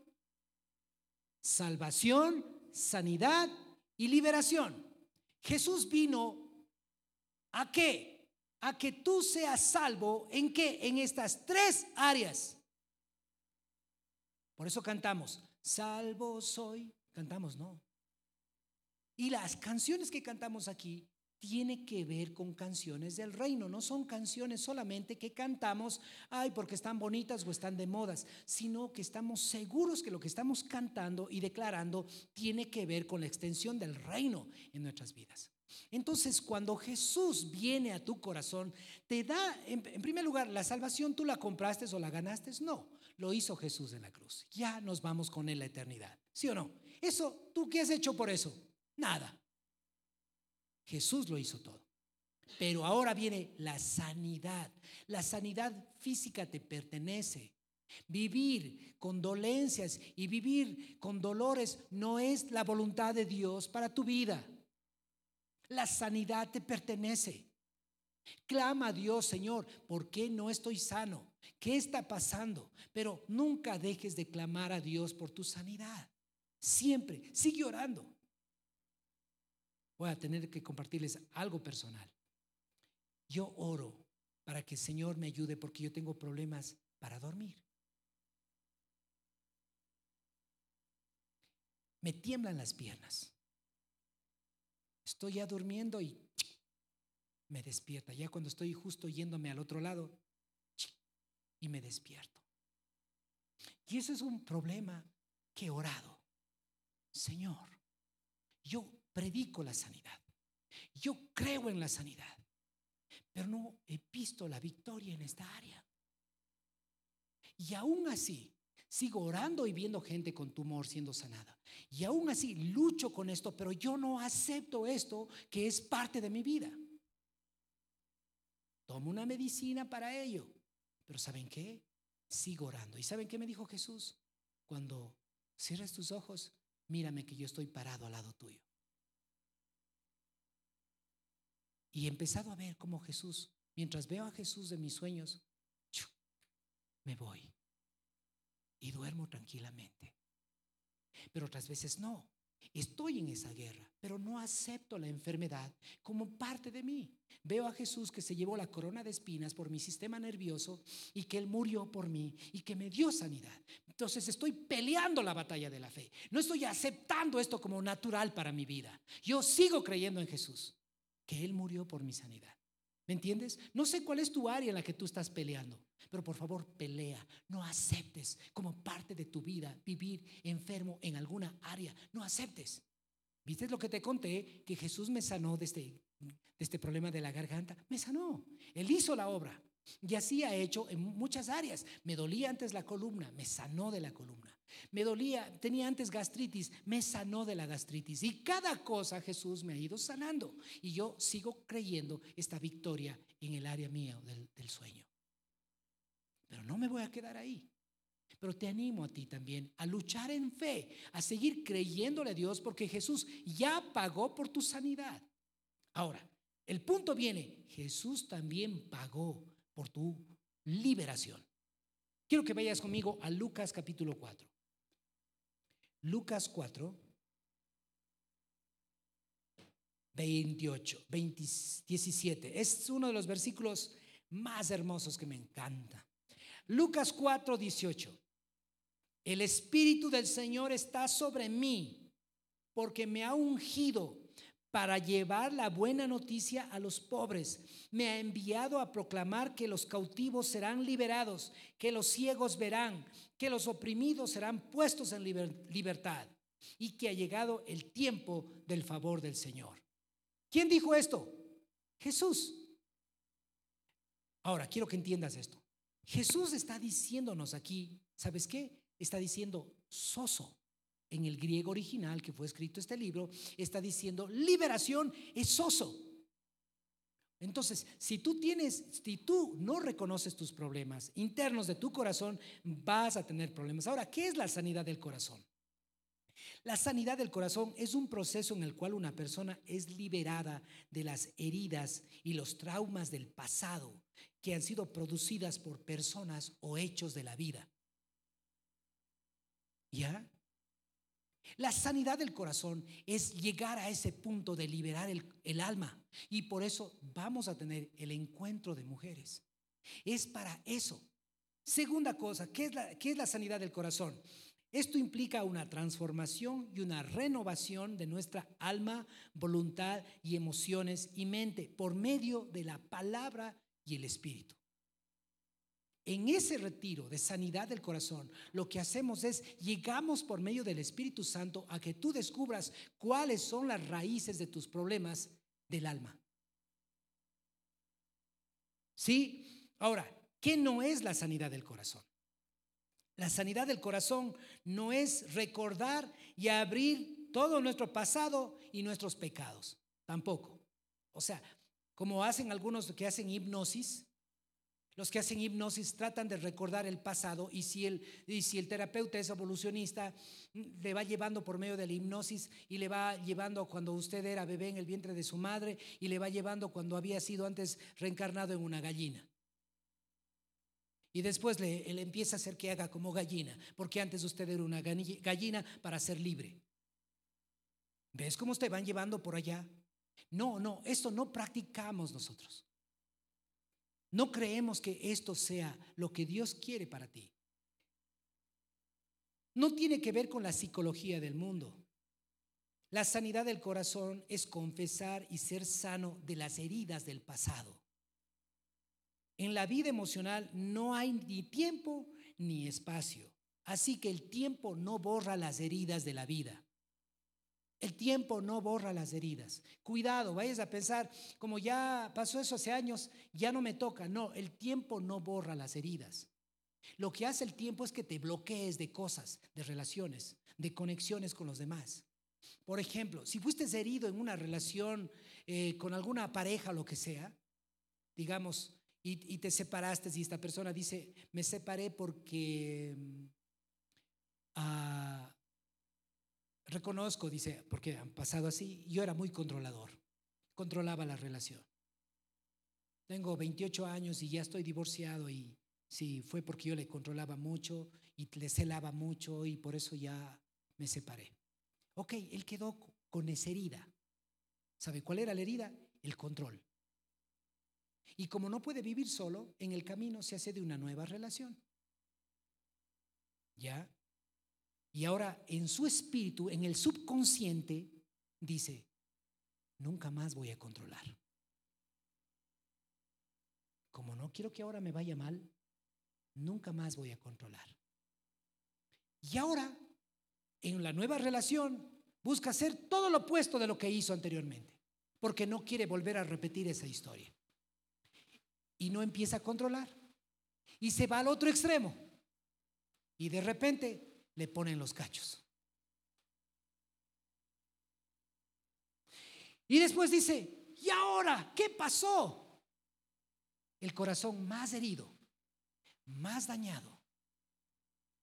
[1.41, 3.51] Salvación, sanidad
[3.97, 4.87] y liberación.
[5.43, 6.53] Jesús vino
[7.51, 8.18] a qué?
[8.61, 10.79] A que tú seas salvo en qué?
[10.83, 12.57] En estas tres áreas.
[14.57, 16.93] Por eso cantamos, salvo soy.
[17.13, 17.81] Cantamos, ¿no?
[19.17, 21.09] Y las canciones que cantamos aquí
[21.41, 26.75] tiene que ver con canciones del reino, no son canciones solamente que cantamos, ay, porque
[26.75, 31.29] están bonitas o están de modas, sino que estamos seguros que lo que estamos cantando
[31.31, 35.53] y declarando tiene que ver con la extensión del reino en nuestras vidas.
[35.91, 38.73] Entonces, cuando Jesús viene a tu corazón,
[39.07, 42.53] te da, en, primer lugar, la salvación, ¿tú la compraste o la ganaste?
[42.61, 44.47] No, lo hizo Jesús en la cruz.
[44.51, 46.19] Ya nos vamos con él la eternidad.
[46.33, 46.73] ¿Sí o no?
[47.01, 48.55] Eso, ¿tú qué has hecho por eso?
[48.97, 49.37] Nada.
[50.85, 51.83] Jesús lo hizo todo.
[52.59, 54.73] Pero ahora viene la sanidad.
[55.07, 57.53] La sanidad física te pertenece.
[58.07, 64.05] Vivir con dolencias y vivir con dolores no es la voluntad de Dios para tu
[64.05, 64.45] vida.
[65.69, 67.47] La sanidad te pertenece.
[68.47, 71.27] Clama a Dios, Señor, ¿por qué no estoy sano?
[71.59, 72.71] ¿Qué está pasando?
[72.93, 76.09] Pero nunca dejes de clamar a Dios por tu sanidad.
[76.61, 78.15] Siempre, sigue orando.
[79.97, 82.09] Voy a tener que compartirles algo personal.
[83.29, 83.97] Yo oro
[84.45, 87.57] para que el Señor me ayude porque yo tengo problemas para dormir.
[92.01, 93.35] Me tiemblan las piernas.
[95.09, 96.21] Estoy ya durmiendo y
[97.49, 98.13] me despierta.
[98.13, 100.13] Ya cuando estoy justo yéndome al otro lado
[101.61, 102.43] y me despierto.
[103.87, 105.03] Y eso es un problema
[105.55, 106.21] que he orado.
[107.11, 107.71] Señor,
[108.63, 110.21] yo predico la sanidad.
[110.93, 112.37] Yo creo en la sanidad.
[113.33, 115.83] Pero no he visto la victoria en esta área.
[117.57, 118.55] Y aún así,
[118.89, 121.59] Sigo orando y viendo gente con tumor siendo sanada.
[121.91, 126.31] Y aún así lucho con esto, pero yo no acepto esto que es parte de
[126.31, 126.71] mi vida.
[128.87, 130.47] Tomo una medicina para ello.
[131.05, 131.83] Pero ¿saben qué?
[132.27, 132.99] Sigo orando.
[132.99, 134.17] ¿Y saben qué me dijo Jesús?
[134.67, 135.15] Cuando
[135.57, 136.53] cierres tus ojos,
[136.89, 138.63] mírame que yo estoy parado al lado tuyo.
[141.93, 145.43] Y he empezado a ver cómo Jesús, mientras veo a Jesús de mis sueños,
[147.05, 147.58] me voy
[148.81, 150.15] y duermo tranquilamente.
[151.33, 152.29] Pero otras veces no.
[152.75, 157.11] Estoy en esa guerra, pero no acepto la enfermedad como parte de mí.
[157.43, 160.83] Veo a Jesús que se llevó la corona de espinas por mi sistema nervioso
[161.15, 163.59] y que Él murió por mí y que me dio sanidad.
[163.87, 166.13] Entonces estoy peleando la batalla de la fe.
[166.31, 169.01] No estoy aceptando esto como natural para mi vida.
[169.23, 170.75] Yo sigo creyendo en Jesús,
[171.27, 172.58] que Él murió por mi sanidad.
[173.09, 173.59] ¿Me entiendes?
[173.73, 176.67] No sé cuál es tu área en la que tú estás peleando, pero por favor
[176.77, 177.27] pelea.
[177.49, 181.95] No aceptes como parte de tu vida vivir enfermo en alguna área.
[182.13, 182.83] No aceptes.
[183.45, 184.63] ¿Viste lo que te conté?
[184.67, 187.75] Que Jesús me sanó de este, de este problema de la garganta.
[187.89, 188.45] Me sanó.
[188.75, 189.59] Él hizo la obra.
[190.03, 191.87] Y así ha hecho en muchas áreas.
[192.05, 194.55] Me dolía antes la columna, me sanó de la columna.
[194.91, 198.23] Me dolía, tenía antes gastritis, me sanó de la gastritis.
[198.23, 200.57] Y cada cosa Jesús me ha ido sanando.
[200.83, 205.05] Y yo sigo creyendo esta victoria en el área mía del, del sueño.
[206.47, 207.69] Pero no me voy a quedar ahí.
[208.39, 212.61] Pero te animo a ti también a luchar en fe, a seguir creyéndole a Dios
[212.61, 215.21] porque Jesús ya pagó por tu sanidad.
[215.95, 216.25] Ahora,
[216.69, 220.15] El punto viene, Jesús también pagó por tu
[220.65, 221.43] liberación.
[222.29, 224.47] Quiero que vayas conmigo a Lucas capítulo 4.
[226.03, 226.95] Lucas 4,
[230.15, 232.61] 28, 17.
[232.61, 233.95] Es uno de los versículos
[234.31, 236.07] más hermosos que me encanta.
[236.67, 238.19] Lucas 4, 18.
[239.25, 242.11] El Espíritu del Señor está sobre mí
[242.73, 244.28] porque me ha ungido
[244.71, 247.61] para llevar la buena noticia a los pobres.
[247.91, 253.05] Me ha enviado a proclamar que los cautivos serán liberados, que los ciegos verán,
[253.39, 256.27] que los oprimidos serán puestos en libertad
[256.79, 259.83] y que ha llegado el tiempo del favor del Señor.
[260.51, 261.33] ¿Quién dijo esto?
[261.99, 262.55] Jesús.
[264.43, 265.63] Ahora, quiero que entiendas esto.
[266.05, 268.79] Jesús está diciéndonos aquí, ¿sabes qué?
[268.99, 270.57] Está diciendo soso
[271.11, 276.05] en el griego original que fue escrito este libro, está diciendo liberación es oso.
[277.41, 283.17] Entonces, si tú tienes, si tú no reconoces tus problemas internos de tu corazón, vas
[283.17, 283.87] a tener problemas.
[283.87, 285.45] Ahora, ¿qué es la sanidad del corazón?
[286.65, 291.05] La sanidad del corazón es un proceso en el cual una persona es liberada de
[291.05, 294.03] las heridas y los traumas del pasado
[294.43, 297.69] que han sido producidas por personas o hechos de la vida.
[299.91, 300.29] ¿Ya?
[301.57, 306.01] La sanidad del corazón es llegar a ese punto de liberar el, alma.
[306.29, 309.43] Y por eso vamos a tener el encuentro de mujeres.
[310.05, 311.03] Es para eso.
[311.65, 314.21] Segunda cosa, ¿qué es la, qué es la sanidad del corazón?
[314.71, 321.69] Esto implica una transformación y una renovación de nuestra alma, voluntad y emociones y mente
[321.69, 324.58] por medio de la palabra y el espíritu.
[326.09, 330.79] En ese retiro de sanidad del corazón, lo que hacemos es, llegamos por medio del
[330.79, 335.29] Espíritu Santo a que tú descubras cuáles son las raíces de tus problemas
[335.69, 336.19] del alma.
[338.95, 339.71] ¿Sí?
[339.79, 342.03] Ahora, ¿qué no es la sanidad del corazón?
[343.17, 349.77] La sanidad del corazón no es recordar y abrir todo nuestro pasado y nuestros pecados.
[350.07, 350.59] Tampoco.
[351.13, 351.43] O sea,
[351.95, 354.08] como hacen algunos que hacen hipnosis,
[354.99, 358.05] los que hacen hipnosis tratan de recordar el pasado y si el,
[358.43, 360.13] si el terapeuta es evolucionista,
[360.53, 364.45] le va llevando por medio de la hipnosis y le va llevando cuando usted era
[364.45, 367.79] bebé en el vientre de su madre y le va llevando cuando había sido antes
[367.99, 369.25] reencarnado en una gallina.
[371.13, 374.83] Y después le, empieza a hacer que haga como gallina, porque antes usted era una
[374.83, 376.61] gallina para ser libre.
[378.13, 379.65] ¿Ves cómo usted van llevando por allá?
[380.33, 382.68] No, no, esto no practicamos nosotros.
[384.11, 387.31] No creemos que esto sea lo que Dios quiere para ti.
[389.55, 391.77] No tiene que ver con la psicología del mundo.
[392.91, 397.79] La sanidad del corazón es confesar y ser sano de las heridas del pasado.
[399.37, 403.31] En la vida emocional no hay ni tiempo ni espacio.
[403.65, 406.65] Así que el tiempo no borra las heridas de la vida.
[407.81, 409.63] El tiempo no borra las heridas.
[409.83, 414.09] Cuidado, vayas a pensar, como ya pasó eso hace años, ya no me toca.
[414.09, 416.29] No, el tiempo no borra las heridas.
[416.97, 421.35] Lo que hace el tiempo es que te bloquees de cosas, de relaciones, de conexiones
[421.35, 422.05] con los demás.
[422.65, 425.11] Por ejemplo, si fuiste herido en una relación
[425.47, 427.33] eh, con alguna pareja lo que sea,
[428.17, 432.95] digamos, y, te separaste y esta persona dice, me separé porque...
[432.97, 433.25] Mm,
[434.57, 435.18] ah,
[436.69, 439.91] Reconozco, dice, porque han pasado así, yo era muy controlador,
[440.55, 441.65] controlaba la relación.
[443.07, 445.57] Tengo 28 años y ya estoy divorciado y
[445.89, 450.39] sí, fue porque yo le controlaba mucho y le celaba mucho y por eso ya
[450.77, 451.35] me separé.
[451.95, 452.79] Ok, él quedó
[453.09, 453.89] con esa herida.
[454.77, 455.73] ¿Sabe cuál era la herida?
[456.03, 456.63] El control.
[458.19, 461.57] Y como no puede vivir solo, en el camino se hace de una nueva relación.
[463.57, 463.89] ¿Ya?
[464.93, 467.91] Y ahora en su espíritu, en el subconsciente,
[468.41, 468.87] dice,
[469.79, 471.17] nunca más voy a controlar.
[473.91, 475.51] Como no quiero que ahora me vaya mal,
[476.35, 477.77] nunca más voy a controlar.
[479.21, 479.77] Y ahora,
[480.63, 481.91] en la nueva relación,
[482.23, 484.73] busca hacer todo lo opuesto de lo que hizo anteriormente,
[485.19, 487.33] porque no quiere volver a repetir esa historia.
[488.79, 489.89] Y no empieza a controlar.
[490.81, 491.97] Y se va al otro extremo.
[493.17, 495.45] Y de repente le ponen los cachos.
[499.67, 502.63] Y después dice, ¿y ahora qué pasó?
[503.81, 505.13] El corazón más herido,
[506.07, 506.99] más dañado.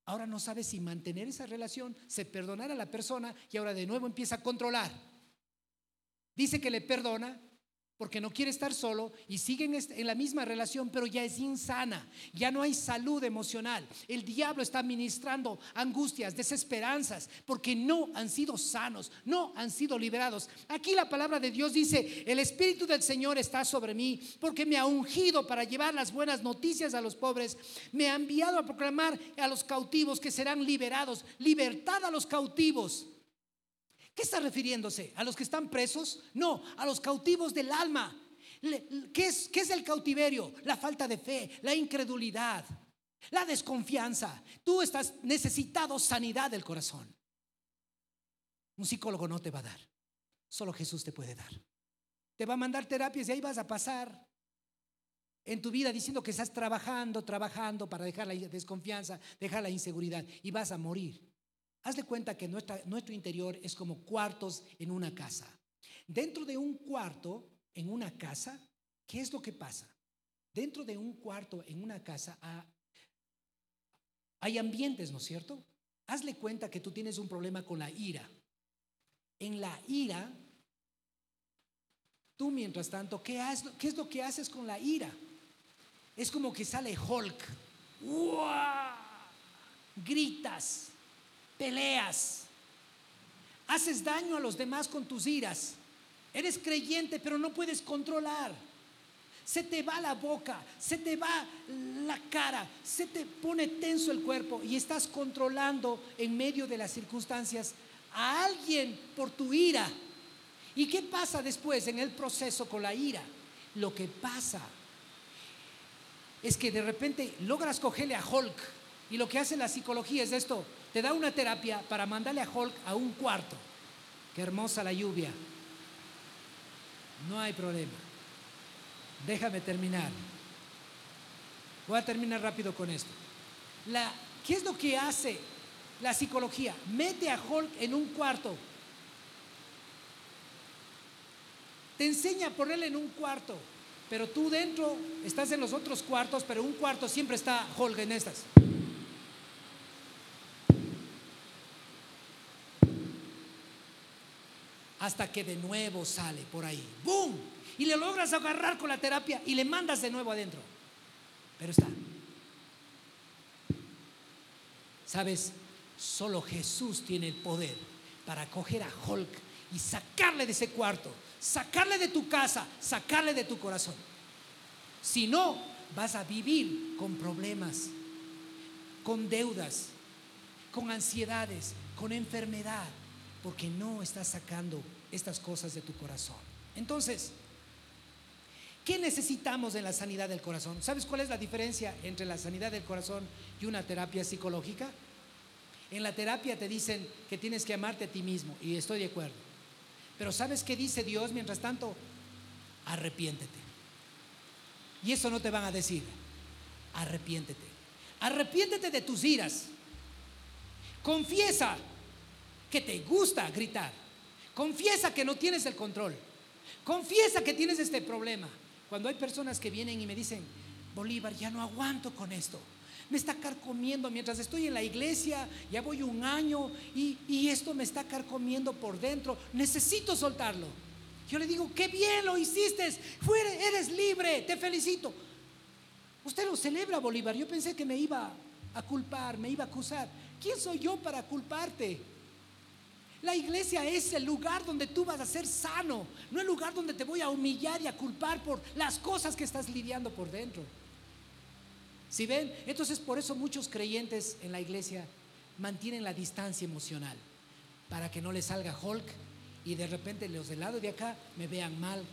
[0.05, 3.85] Ahora no sabe si mantener esa relación, se perdonar a la persona y ahora de
[3.85, 4.91] nuevo empieza a controlar.
[6.33, 7.41] Dice que le perdona
[7.97, 12.05] porque no quiere estar solo y siguen en la misma relación, pero ya es insana,
[12.33, 13.87] ya no hay salud emocional.
[14.07, 20.49] El diablo está administrando angustias, desesperanzas, porque no han sido sanos, no han sido liberados.
[20.67, 24.77] Aquí la palabra de Dios dice, el Espíritu del Señor está sobre mí, porque me
[24.77, 27.57] ha ungido para llevar las buenas noticias a los pobres,
[27.91, 33.07] me ha enviado a proclamar a los cautivos que serán liberados, libertad a los cautivos
[34.15, 35.11] ¿Qué está refiriéndose?
[35.17, 36.23] ¿A los que están presos?
[36.33, 38.17] No, a los cautivos del alma.
[39.13, 40.53] ¿Qué es, ¿Qué es el cautiverio?
[40.63, 42.65] La falta de fe, la incredulidad,
[43.31, 44.41] la desconfianza.
[44.63, 47.13] Tú estás necesitado sanidad del corazón.
[48.77, 49.79] Un psicólogo no te va a dar.
[50.47, 51.51] Solo Jesús te puede dar.
[52.37, 54.25] Te va a mandar terapias y ahí vas a pasar
[55.43, 60.25] en tu vida diciendo que estás trabajando, trabajando para dejar la desconfianza, dejar la inseguridad
[60.41, 61.34] y vas a morir.
[61.85, 65.47] Haz de cuenta que nuestro interior es como cuartos en una casa.
[66.07, 68.59] Dentro de un cuarto, en una casa,
[69.05, 69.87] ¿qué es lo que pasa?
[70.51, 72.39] Dentro de un cuarto, en una casa,
[74.39, 75.63] hay ambientes, ¿no es cierto?
[76.07, 78.27] Hazle cuenta que tú tienes un problema con la ira.
[79.37, 80.33] En la ira,
[82.35, 83.39] tú mientras tanto, ¿qué,
[83.77, 85.13] qué es lo que haces con la ira?
[86.15, 87.45] Es como que sale Hulk.
[89.97, 90.93] Gritas
[91.57, 92.43] peleas,
[93.67, 95.73] haces daño a los demás con tus iras,
[96.33, 98.53] eres creyente pero no puedes controlar.
[99.45, 101.45] Se te va la boca, se te va
[102.07, 106.91] la cara, se te pone tenso el cuerpo y estás controlando en medio de las
[106.91, 107.75] circunstancias
[108.15, 109.87] a alguien por tu ira.
[110.75, 113.21] ¿Y qué pasa después en el proceso con la ira?
[113.75, 114.61] Lo que pasa
[116.41, 118.55] es que de repente logras cogerle a Hulk
[119.11, 122.47] y lo que hace la psicología es esto, te da una terapia para mandarle a
[122.49, 123.57] Hulk a un cuarto.
[124.33, 125.29] Qué hermosa la lluvia.
[127.27, 127.91] No hay problema.
[129.27, 130.09] Déjame terminar.
[131.85, 133.09] Voy a terminar rápido con esto.
[133.87, 134.09] La,
[134.47, 135.37] ¿Qué es lo que hace
[135.99, 136.73] la psicología?
[136.93, 138.55] Mete a Hulk en un cuarto.
[141.97, 143.57] Te enseña a ponerle en un cuarto.
[144.09, 148.13] Pero tú dentro estás en los otros cuartos, pero un cuarto siempre está Hulk en
[148.13, 148.45] estas.
[155.05, 156.83] Hasta que de nuevo sale por ahí.
[157.03, 157.35] ¡Bum!
[157.77, 160.59] Y le logras agarrar con la terapia y le mandas de nuevo adentro.
[161.59, 161.87] Pero está.
[165.05, 165.51] ¿Sabes?
[165.97, 167.75] Solo Jesús tiene el poder
[168.25, 169.29] para coger a Hulk
[169.73, 173.95] y sacarle de ese cuarto, sacarle de tu casa, sacarle de tu corazón.
[175.01, 175.57] Si no,
[175.95, 177.89] vas a vivir con problemas,
[179.03, 179.87] con deudas,
[180.71, 182.87] con ansiedades, con enfermedad,
[183.43, 184.81] porque no estás sacando
[185.15, 186.35] estas cosas de tu corazón.
[186.75, 187.31] Entonces,
[188.83, 190.81] ¿qué necesitamos en la sanidad del corazón?
[190.81, 193.23] ¿Sabes cuál es la diferencia entre la sanidad del corazón
[193.61, 194.89] y una terapia psicológica?
[195.91, 199.05] En la terapia te dicen que tienes que amarte a ti mismo y estoy de
[199.05, 199.35] acuerdo.
[200.17, 201.95] Pero ¿sabes qué dice Dios mientras tanto?
[202.85, 203.65] Arrepiéntete.
[205.03, 206.03] Y eso no te van a decir.
[206.95, 207.65] Arrepiéntete.
[208.21, 209.65] Arrepiéntete de tus iras.
[211.03, 211.77] Confiesa
[212.71, 213.91] que te gusta gritar.
[214.55, 216.15] Confiesa que no tienes el control.
[216.83, 218.47] Confiesa que tienes este problema.
[218.89, 220.41] Cuando hay personas que vienen y me dicen,
[220.95, 222.59] Bolívar, ya no aguanto con esto.
[223.09, 227.73] Me está carcomiendo mientras estoy en la iglesia, ya voy un año y, y esto
[227.73, 229.37] me está carcomiendo por dentro.
[229.53, 230.67] Necesito soltarlo.
[231.29, 235.13] Yo le digo, qué bien lo hiciste, eres libre, te felicito.
[236.23, 237.35] Usted lo celebra, Bolívar.
[237.35, 238.31] Yo pensé que me iba
[238.73, 240.07] a culpar, me iba a acusar.
[240.41, 241.99] ¿Quién soy yo para culparte?
[243.25, 246.93] La iglesia es el lugar donde tú vas a ser sano, no el lugar donde
[246.93, 250.61] te voy a humillar y a culpar por las cosas que estás lidiando por dentro.
[252.07, 252.53] Si ven?
[252.67, 255.07] Entonces por eso muchos creyentes en la iglesia
[255.57, 257.17] mantienen la distancia emocional,
[257.89, 259.05] para que no les salga Hulk
[259.65, 262.03] y de repente los del lado de acá me vean mal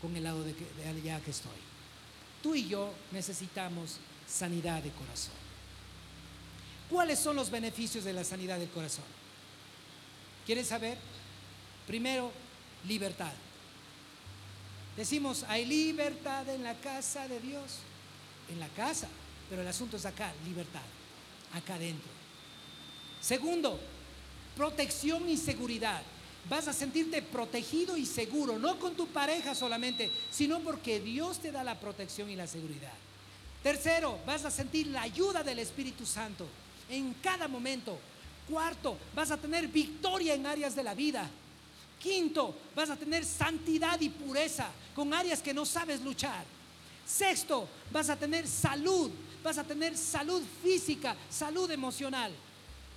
[0.00, 1.52] con el lado de, de allá que estoy.
[2.42, 5.34] Tú y yo necesitamos sanidad de corazón.
[6.90, 9.21] ¿Cuáles son los beneficios de la sanidad del corazón?
[10.46, 10.98] ¿Quieren saber?
[11.86, 12.32] Primero,
[12.86, 13.32] libertad.
[14.96, 17.78] Decimos, hay libertad en la casa de Dios.
[18.50, 19.08] En la casa,
[19.48, 20.82] pero el asunto es acá, libertad,
[21.54, 22.10] acá adentro.
[23.20, 23.78] Segundo,
[24.56, 26.02] protección y seguridad.
[26.50, 31.52] Vas a sentirte protegido y seguro, no con tu pareja solamente, sino porque Dios te
[31.52, 32.92] da la protección y la seguridad.
[33.62, 36.48] Tercero, vas a sentir la ayuda del Espíritu Santo
[36.90, 37.96] en cada momento.
[38.48, 41.30] Cuarto, vas a tener victoria en áreas de la vida
[42.02, 46.44] Quinto, vas a tener santidad y pureza con áreas que no sabes luchar.
[47.06, 49.08] Sexto, vas a tener salud,
[49.42, 52.32] vas a tener salud física, salud emocional.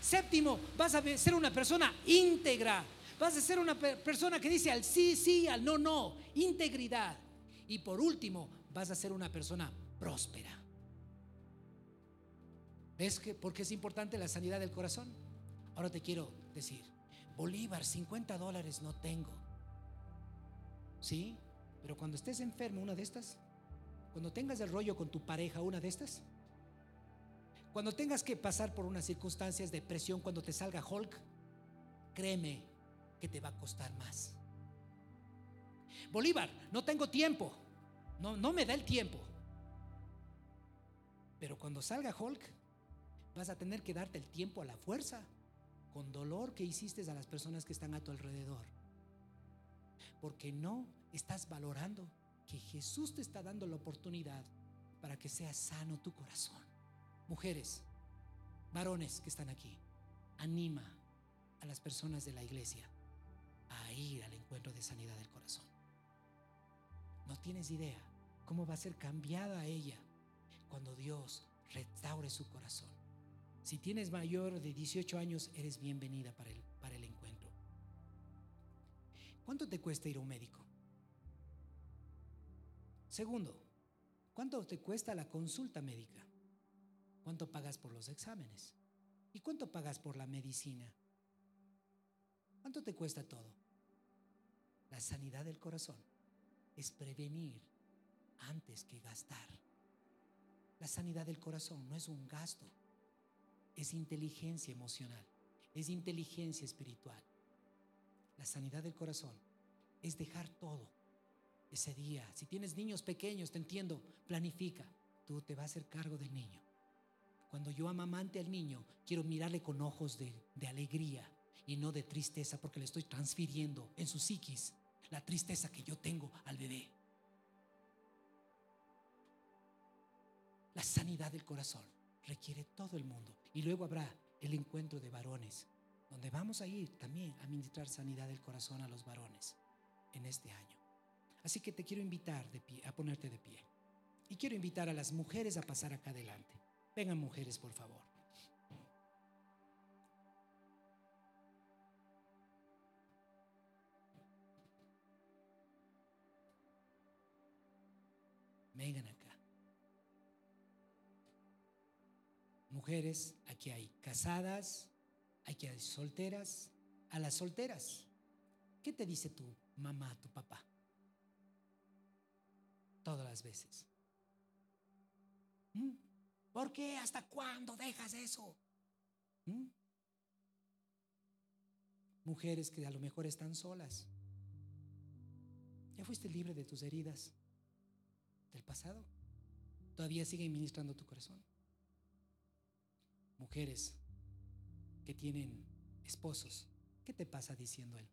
[0.01, 2.83] Séptimo, vas a ser una persona íntegra.
[3.19, 6.15] Vas a ser una persona que dice al sí, sí, al no, no.
[6.33, 7.15] Integridad.
[7.67, 10.59] Y por último, vas a ser una persona próspera.
[12.97, 15.24] ¿Ves que por qué es importante la sanidad del corazón?
[15.75, 16.83] Ahora te quiero decir,
[17.37, 19.31] Bolívar, 50 dólares no tengo.
[21.01, 21.37] ¿Sí?
[21.81, 23.37] Pero cuando estés enfermo, una de estas,
[24.13, 26.21] cuando tengas el rollo con tu pareja, una de estas,
[27.73, 31.19] cuando tengas que pasar por unas circunstancias de presión, cuando te salga Hulk,
[32.13, 32.63] créeme
[33.19, 34.33] que te va a costar más.
[36.11, 37.51] Bolívar, no tengo tiempo.
[38.21, 39.17] No, no me da el tiempo.
[41.37, 42.41] Pero cuando salga Hulk,
[43.35, 45.21] vas a tener que darte el tiempo a la fuerza
[45.95, 48.65] con dolor que hiciste a las personas que están a tu alrededor.
[50.19, 52.05] Porque no estás valorando
[52.49, 54.43] que Jesús te está dando la oportunidad
[54.99, 56.61] para que sea sano tu corazón.
[57.29, 57.81] Mujeres,
[58.73, 59.77] varones que están aquí,
[60.39, 60.83] anima
[61.61, 62.85] a las personas de la iglesia
[63.69, 65.63] a ir al encuentro de sanidad del corazón.
[67.25, 68.01] No tienes idea
[68.43, 69.97] cómo va a ser cambiada ella
[70.67, 73.04] cuando Dios restaure su corazón.
[73.65, 77.49] Si tienes mayor de 18 años, eres bienvenida para el, para el encuentro.
[79.43, 80.63] ¿Cuánto te cuesta ir a un médico?
[83.09, 83.59] Segundo,
[84.35, 86.23] ¿cuánto te cuesta la consulta médica?
[87.23, 88.75] ¿Cuánto pagas por los exámenes?
[89.33, 90.87] ¿Y cuánto pagas por la medicina?
[92.61, 93.51] ¿Cuánto te cuesta todo?
[94.91, 95.97] La sanidad del corazón
[96.75, 97.59] es prevenir
[98.41, 99.49] antes que gastar.
[100.79, 102.69] La sanidad del corazón no es un gasto,
[103.75, 105.25] es inteligencia emocional,
[105.73, 107.21] es inteligencia espiritual.
[108.37, 109.33] La sanidad del corazón
[110.01, 110.87] es dejar todo
[111.71, 112.29] ese día.
[112.35, 114.85] Si tienes niños pequeños, te entiendo, planifica.
[115.25, 116.61] Tú te vas a hacer cargo del niño.
[117.49, 120.33] Cuando yo amamante al niño, quiero mirarle con ojos de,
[120.67, 121.29] alegría
[121.65, 124.73] y no de tristeza porque le estoy transfiriendo en su psiquis
[125.09, 126.89] la tristeza que yo tengo al bebé.
[130.73, 131.83] La sanidad del corazón
[132.27, 133.33] requiere todo el mundo.
[133.55, 135.65] Y luego habrá el encuentro de varones,
[136.09, 139.55] donde vamos a ir también a ministrar sanidad del corazón a los varones
[140.13, 140.77] en este año.
[141.41, 142.45] Así que te quiero invitar
[142.85, 143.63] a ponerte de pie.
[144.27, 146.53] Y quiero invitar a las mujeres a pasar acá adelante.
[146.93, 148.01] Vengan mujeres, por favor.
[158.73, 159.24] Vengan acá.
[162.75, 164.89] Mujeres, aquí hay casadas,
[165.45, 166.69] aquí hay solteras.
[167.11, 168.05] A las solteras,
[168.83, 170.61] ¿qué te dice tu mamá, tu papá?
[173.01, 173.85] Todas las veces.
[175.71, 175.93] ¿Mm?
[176.51, 176.97] ¿Por qué?
[176.97, 178.53] ¿Hasta cuándo dejas eso?
[179.45, 179.67] ¿Mm?
[182.25, 184.05] Mujeres que a lo mejor están solas.
[185.95, 187.33] ¿Ya fuiste libre de tus heridas
[188.51, 189.01] del pasado?
[189.95, 191.41] ¿Todavía siguen ministrando tu corazón?
[193.37, 193.93] Mujeres
[195.05, 195.63] que tienen
[196.05, 196.67] esposos,
[197.03, 198.07] ¿qué te pasa diciendo él?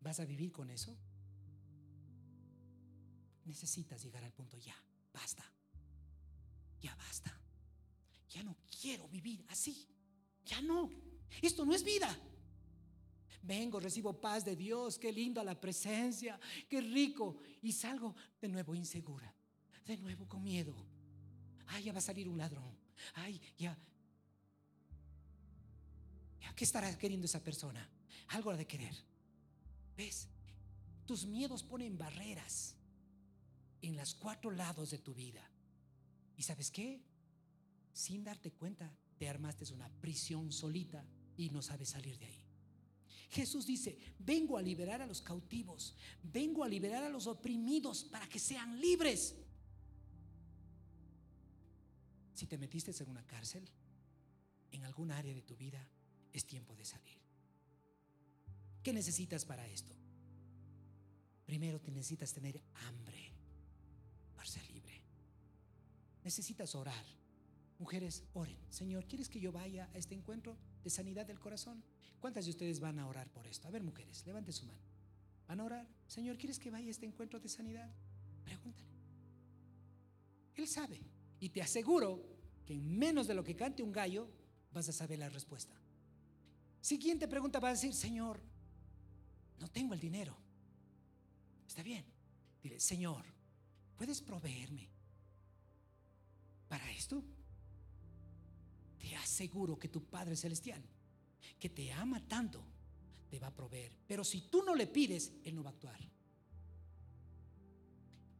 [0.00, 0.96] ¿Vas a vivir con eso?
[3.44, 4.76] Necesitas llegar al punto, ya,
[5.12, 5.44] basta,
[6.80, 7.32] ya basta,
[8.28, 9.88] ya no quiero vivir así,
[10.44, 10.90] ya no,
[11.42, 12.16] esto no es vida.
[13.42, 16.38] Vengo, recibo paz de Dios, qué linda la presencia,
[16.68, 19.34] qué rico, y salgo de nuevo insegura,
[19.86, 20.74] de nuevo con miedo,
[21.68, 22.76] ay, ya va a salir un ladrón,
[23.14, 23.78] ay, ya.
[26.40, 27.88] ¿Ya qué estará queriendo esa persona?
[28.28, 28.94] Algo de querer.
[29.96, 30.28] ¿Ves?
[31.06, 32.76] Tus miedos ponen barreras
[33.82, 35.48] en los cuatro lados de tu vida.
[36.36, 37.02] ¿Y sabes qué?
[37.92, 41.04] Sin darte cuenta, te armaste una prisión solita
[41.36, 42.44] y no sabes salir de ahí.
[43.30, 48.28] Jesús dice, vengo a liberar a los cautivos, vengo a liberar a los oprimidos para
[48.28, 49.34] que sean libres.
[52.38, 53.68] Si te metiste en una cárcel,
[54.70, 55.84] en algún área de tu vida,
[56.32, 57.18] es tiempo de salir.
[58.80, 59.92] ¿Qué necesitas para esto?
[61.46, 63.32] Primero te necesitas tener hambre
[64.36, 65.02] para ser libre.
[66.22, 67.04] Necesitas orar.
[67.80, 68.56] Mujeres, oren.
[68.70, 71.82] Señor, ¿quieres que yo vaya a este encuentro de sanidad del corazón?
[72.20, 73.66] ¿Cuántas de ustedes van a orar por esto?
[73.66, 74.86] A ver, mujeres, levante su mano.
[75.48, 75.88] ¿Van a orar?
[76.06, 77.92] Señor, ¿quieres que vaya a este encuentro de sanidad?
[78.44, 78.94] Pregúntale.
[80.54, 81.17] Él sabe.
[81.40, 82.24] Y te aseguro
[82.66, 84.28] que en menos de lo que cante un gallo
[84.72, 85.74] vas a saber la respuesta.
[86.80, 88.40] Siguiente pregunta va a decir, Señor,
[89.58, 90.36] no tengo el dinero.
[91.66, 92.04] Está bien.
[92.62, 93.24] Dile, Señor,
[93.96, 94.88] ¿puedes proveerme
[96.68, 97.22] para esto?
[98.98, 100.82] Te aseguro que tu Padre Celestial,
[101.58, 102.64] que te ama tanto,
[103.30, 103.92] te va a proveer.
[104.06, 106.00] Pero si tú no le pides, Él no va a actuar.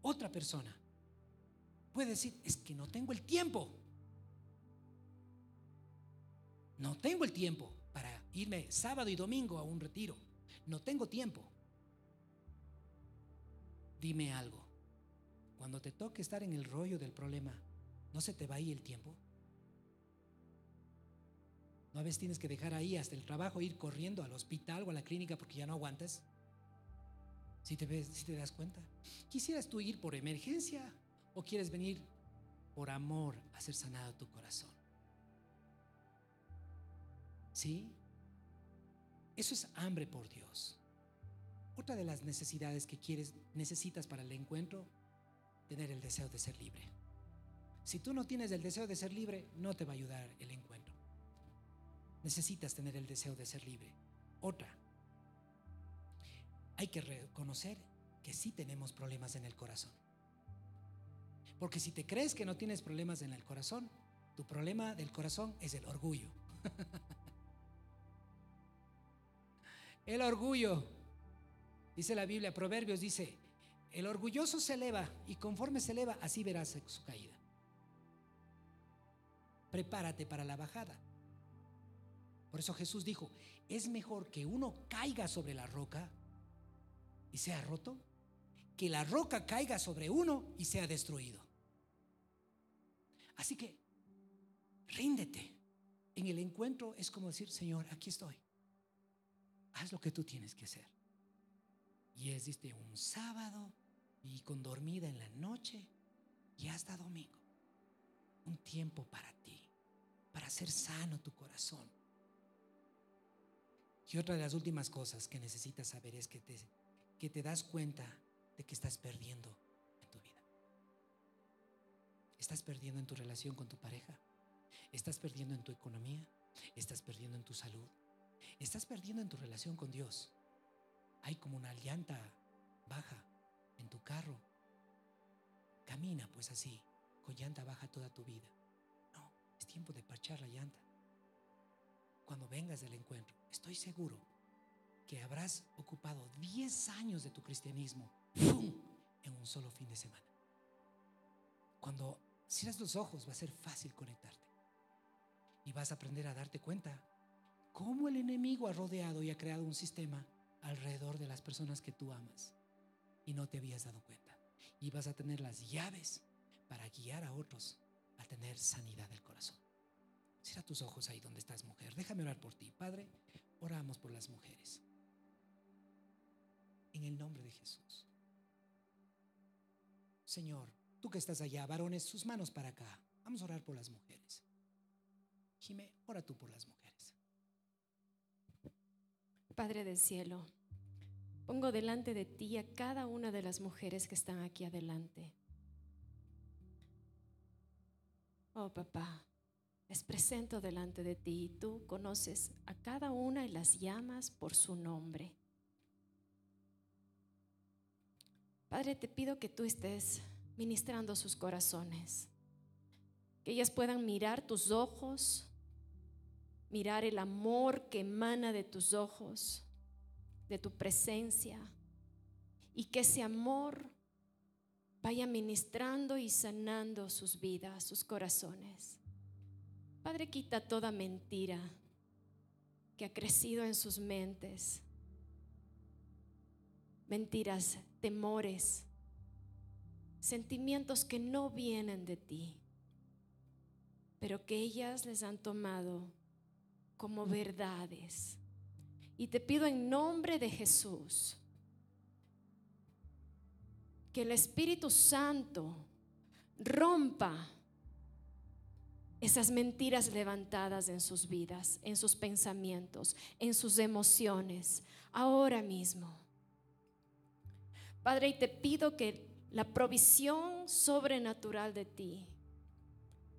[0.03, 0.75] Otra persona
[1.99, 3.69] puede decir, es que no tengo el tiempo.
[6.79, 10.17] No tengo el tiempo para irme sábado y domingo a un retiro.
[10.67, 11.43] No tengo tiempo.
[14.01, 14.65] Dime algo.
[15.59, 17.53] Cuando te toque estar en el rollo del problema,
[18.13, 19.13] ¿no se te va ahí el tiempo?
[21.95, 24.91] ¿No a veces tienes que dejar ahí hasta el trabajo, ir corriendo al hospital o
[24.91, 26.23] a la clínica porque ya no aguantas?
[27.65, 28.81] Si te ves, si te das cuenta.
[29.29, 30.95] ¿Quisieras tú ir por emergencia
[31.39, 32.01] o quieres venir
[32.75, 34.71] por amor a ser sanado tu corazón?
[37.53, 37.89] ¿Sí?
[39.37, 40.77] Eso es hambre por Dios.
[41.77, 44.85] Otra de las necesidades que quieres, necesitas para el encuentro,
[45.69, 46.83] tener el deseo de ser libre.
[47.85, 50.51] Si tú no tienes el deseo de ser libre, no te va a ayudar el
[50.51, 50.95] encuentro.
[52.25, 53.93] Necesitas tener el deseo de ser libre.
[54.41, 54.69] Otra,
[56.77, 57.79] hay que reconocer
[58.25, 59.93] que sí tenemos problemas en el corazón.
[61.59, 63.91] Porque si te crees que no tienes problemas en el corazón,
[64.37, 66.31] tu problema del corazón es el orgullo.
[70.07, 70.87] El orgullo,
[71.95, 73.37] dice la Biblia, Proverbios dice,
[73.93, 77.37] el orgulloso se eleva y conforme se eleva, así verás su caída.
[79.71, 80.99] Prepárate para la bajada.
[82.51, 83.31] Por eso Jesús dijo,
[83.69, 86.09] es mejor que uno caiga sobre la roca
[87.31, 87.99] y sea roto,
[88.79, 91.48] que la roca caiga sobre uno y sea destruido.
[93.39, 93.75] Así que,
[94.89, 95.57] ríndete.
[96.15, 98.37] En el encuentro es como decir, Señor, aquí estoy
[99.79, 100.87] haz lo que tú tienes que hacer.
[102.17, 103.73] Y es un sábado
[104.25, 105.87] y con dormida en la noche
[106.59, 107.39] y hasta domingo.
[108.47, 109.61] Un tiempo para ti,
[110.33, 111.89] para hacer sano tu corazón.
[114.11, 116.59] Y otra de las últimas cosas que necesitas saber es que te,
[117.19, 118.05] que te das cuenta
[118.57, 119.55] de que estás perdiendo.
[122.39, 124.19] Estás perdiendo en tu relación con tu pareja.
[124.93, 126.25] Estás perdiendo en tu economía.
[126.77, 127.87] Estás perdiendo en tu salud.
[128.59, 130.31] Estás perdiendo en tu relación con Dios.
[131.23, 132.21] Hay como una llanta
[132.89, 133.17] baja
[133.79, 134.37] en tu carro.
[135.87, 136.81] Camina pues así,
[137.25, 138.47] con llanta baja toda tu vida.
[139.15, 140.77] No, es tiempo de parchar la llanta.
[142.25, 144.17] Cuando vengas del encuentro, estoy seguro
[145.07, 150.25] que habrás ocupado 10 años de tu cristianismo en un solo fin de semana.
[151.81, 152.19] Cuando
[152.49, 154.49] cierras los ojos va a ser fácil conectarte
[155.65, 156.99] y vas a aprender a darte cuenta
[157.73, 160.25] cómo el enemigo ha rodeado y ha creado un sistema
[160.63, 162.53] alrededor de las personas que tú amas
[163.27, 164.33] y no te habías dado cuenta.
[164.81, 166.21] Y vas a tener las llaves
[166.69, 167.77] para guiar a otros
[168.19, 169.57] a tener sanidad del corazón.
[170.43, 171.95] Cierra tus ojos ahí donde estás, mujer.
[171.95, 172.73] Déjame orar por ti.
[172.79, 173.07] Padre,
[173.61, 174.81] oramos por las mujeres.
[176.93, 178.07] En el nombre de Jesús.
[180.25, 180.69] Señor,
[181.01, 182.99] tú que estás allá, varones, sus manos para acá.
[183.25, 184.43] Vamos a orar por las mujeres.
[185.59, 187.15] Jimé, ora tú por las mujeres.
[189.55, 190.47] Padre del cielo,
[191.45, 195.33] pongo delante de ti a cada una de las mujeres que están aquí adelante.
[198.55, 199.25] Oh papá,
[199.89, 204.55] les presento delante de ti y tú conoces a cada una y las llamas por
[204.55, 205.35] su nombre.
[208.69, 210.23] Padre, te pido que tú estés
[210.59, 212.29] ministrando sus corazones,
[213.45, 215.49] que ellas puedan mirar tus ojos,
[216.69, 219.65] mirar el amor que emana de tus ojos,
[220.49, 221.59] de tu presencia,
[222.75, 223.89] y que ese amor
[225.01, 228.99] vaya ministrando y sanando sus vidas, sus corazones.
[230.03, 231.61] Padre, quita toda mentira
[232.97, 234.83] que ha crecido en sus mentes,
[237.07, 238.85] mentiras, temores,
[240.21, 242.57] sentimientos que no vienen de ti,
[244.19, 246.07] pero que ellas les han tomado
[246.97, 248.37] como verdades.
[249.17, 251.39] Y te pido en nombre de Jesús
[254.13, 255.75] que el Espíritu Santo
[256.59, 257.51] rompa
[259.21, 266.21] esas mentiras levantadas en sus vidas, en sus pensamientos, en sus emociones, ahora mismo.
[268.03, 272.27] Padre, y te pido que la provisión sobrenatural de ti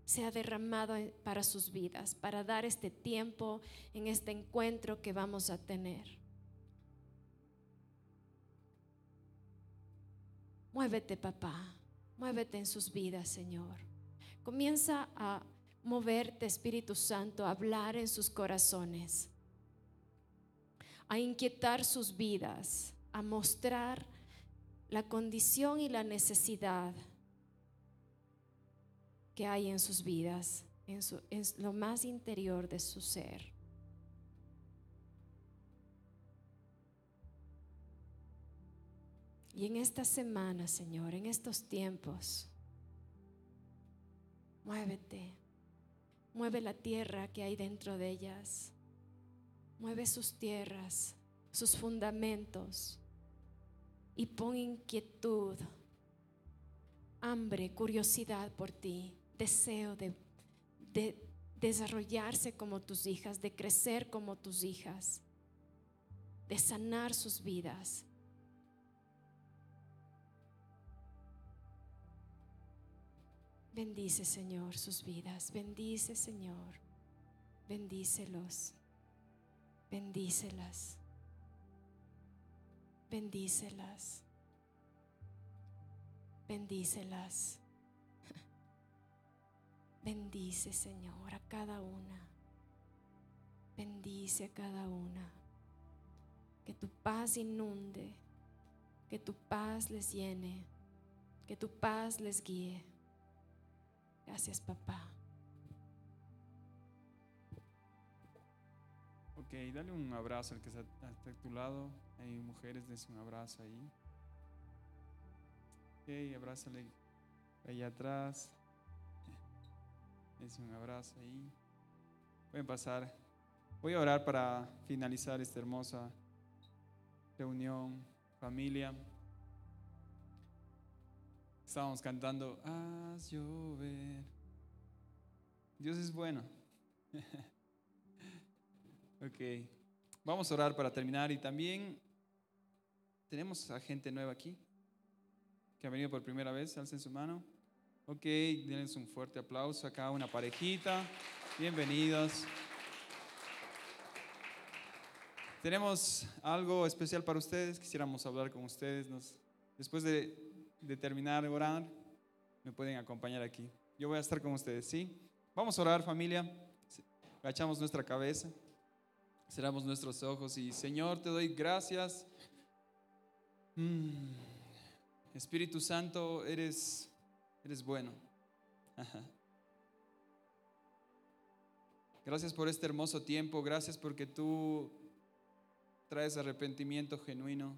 [0.06, 3.62] sea derramado en- para sus vidas, para dar este tiempo
[3.94, 6.18] en este encuentro que vamos a tener.
[10.74, 11.76] Muévete, papá.
[12.18, 13.78] Muévete en sus vidas, Señor.
[14.44, 15.44] Comienza a
[15.84, 19.30] moverte, Espíritu Santo, a hablar en sus corazones,
[21.08, 24.06] a inquietar sus vidas, a mostrar
[24.90, 26.94] la condición y la necesidad
[29.36, 33.54] que hay en sus vidas, en, su- en lo más interior de su ser.
[39.54, 42.48] Y en esta semana, Señor, en estos tiempos,
[44.64, 45.36] muévete,
[46.34, 48.72] mueve la tierra que hay dentro de ellas,
[49.80, 51.16] mueve sus tierras,
[51.52, 52.99] sus fundamentos
[54.20, 55.56] y pon inquietud,
[57.22, 60.14] hambre, curiosidad por ti, deseo de,
[60.92, 61.16] de
[61.56, 65.22] desarrollarse como tus hijas, de crecer como tus hijas,
[66.50, 68.04] de sanar sus vidas.
[73.74, 75.50] Bendice, Señor, sus vidas.
[75.54, 76.76] Bendice, Señor.
[77.70, 78.74] Bendícelos.
[79.90, 80.99] Bendícelas.
[83.10, 84.22] Bendícelas.
[86.48, 87.60] Bendícelas.
[90.04, 92.28] Bendice, Señor, a cada una.
[93.76, 95.32] Bendice a cada una.
[96.66, 98.14] Que tu paz inunde.
[99.10, 100.64] Que tu paz les llene.
[101.48, 102.84] Que tu paz les guíe.
[104.26, 105.10] Gracias, papá.
[109.50, 111.90] Ok, dale un abrazo al que está a tu lado.
[112.20, 113.90] Hay mujeres, des un abrazo ahí.
[116.04, 116.86] Ok, abrázale
[117.68, 118.52] allá atrás.
[120.46, 121.52] Es un abrazo ahí.
[122.52, 123.12] Pueden pasar.
[123.82, 126.12] Voy a orar para finalizar esta hermosa
[127.36, 128.06] reunión,
[128.40, 128.94] familia.
[131.66, 134.24] Estábamos cantando, haz llover.
[135.80, 136.44] Dios es bueno.
[139.22, 139.66] ok,
[140.24, 142.00] vamos a orar para terminar y también
[143.30, 144.56] tenemos a gente nueva aquí
[145.80, 147.44] que ha venido por primera vez, alcen su mano.
[148.06, 151.06] Ok, denles un fuerte aplauso acá, una parejita.
[151.58, 152.44] Bienvenidos.
[155.62, 159.08] Tenemos algo especial para ustedes, quisiéramos hablar con ustedes.
[159.10, 159.36] Nos-
[159.78, 160.36] después de,
[161.00, 161.88] terminar de orar,
[162.64, 163.70] me pueden acompañar aquí.
[163.98, 165.16] Yo voy a estar con ustedes, ¿sí?
[165.56, 166.50] Vamos a orar familia,
[167.42, 168.50] agachamos nuestra cabeza,
[169.50, 172.26] cerramos nuestros ojos y Señor, te doy gracias.
[173.76, 174.30] Mm.
[175.34, 177.10] Espíritu Santo, eres,
[177.64, 178.12] eres bueno.
[182.26, 184.92] Gracias por este hermoso tiempo, gracias porque tú
[186.10, 187.76] traes arrepentimiento genuino.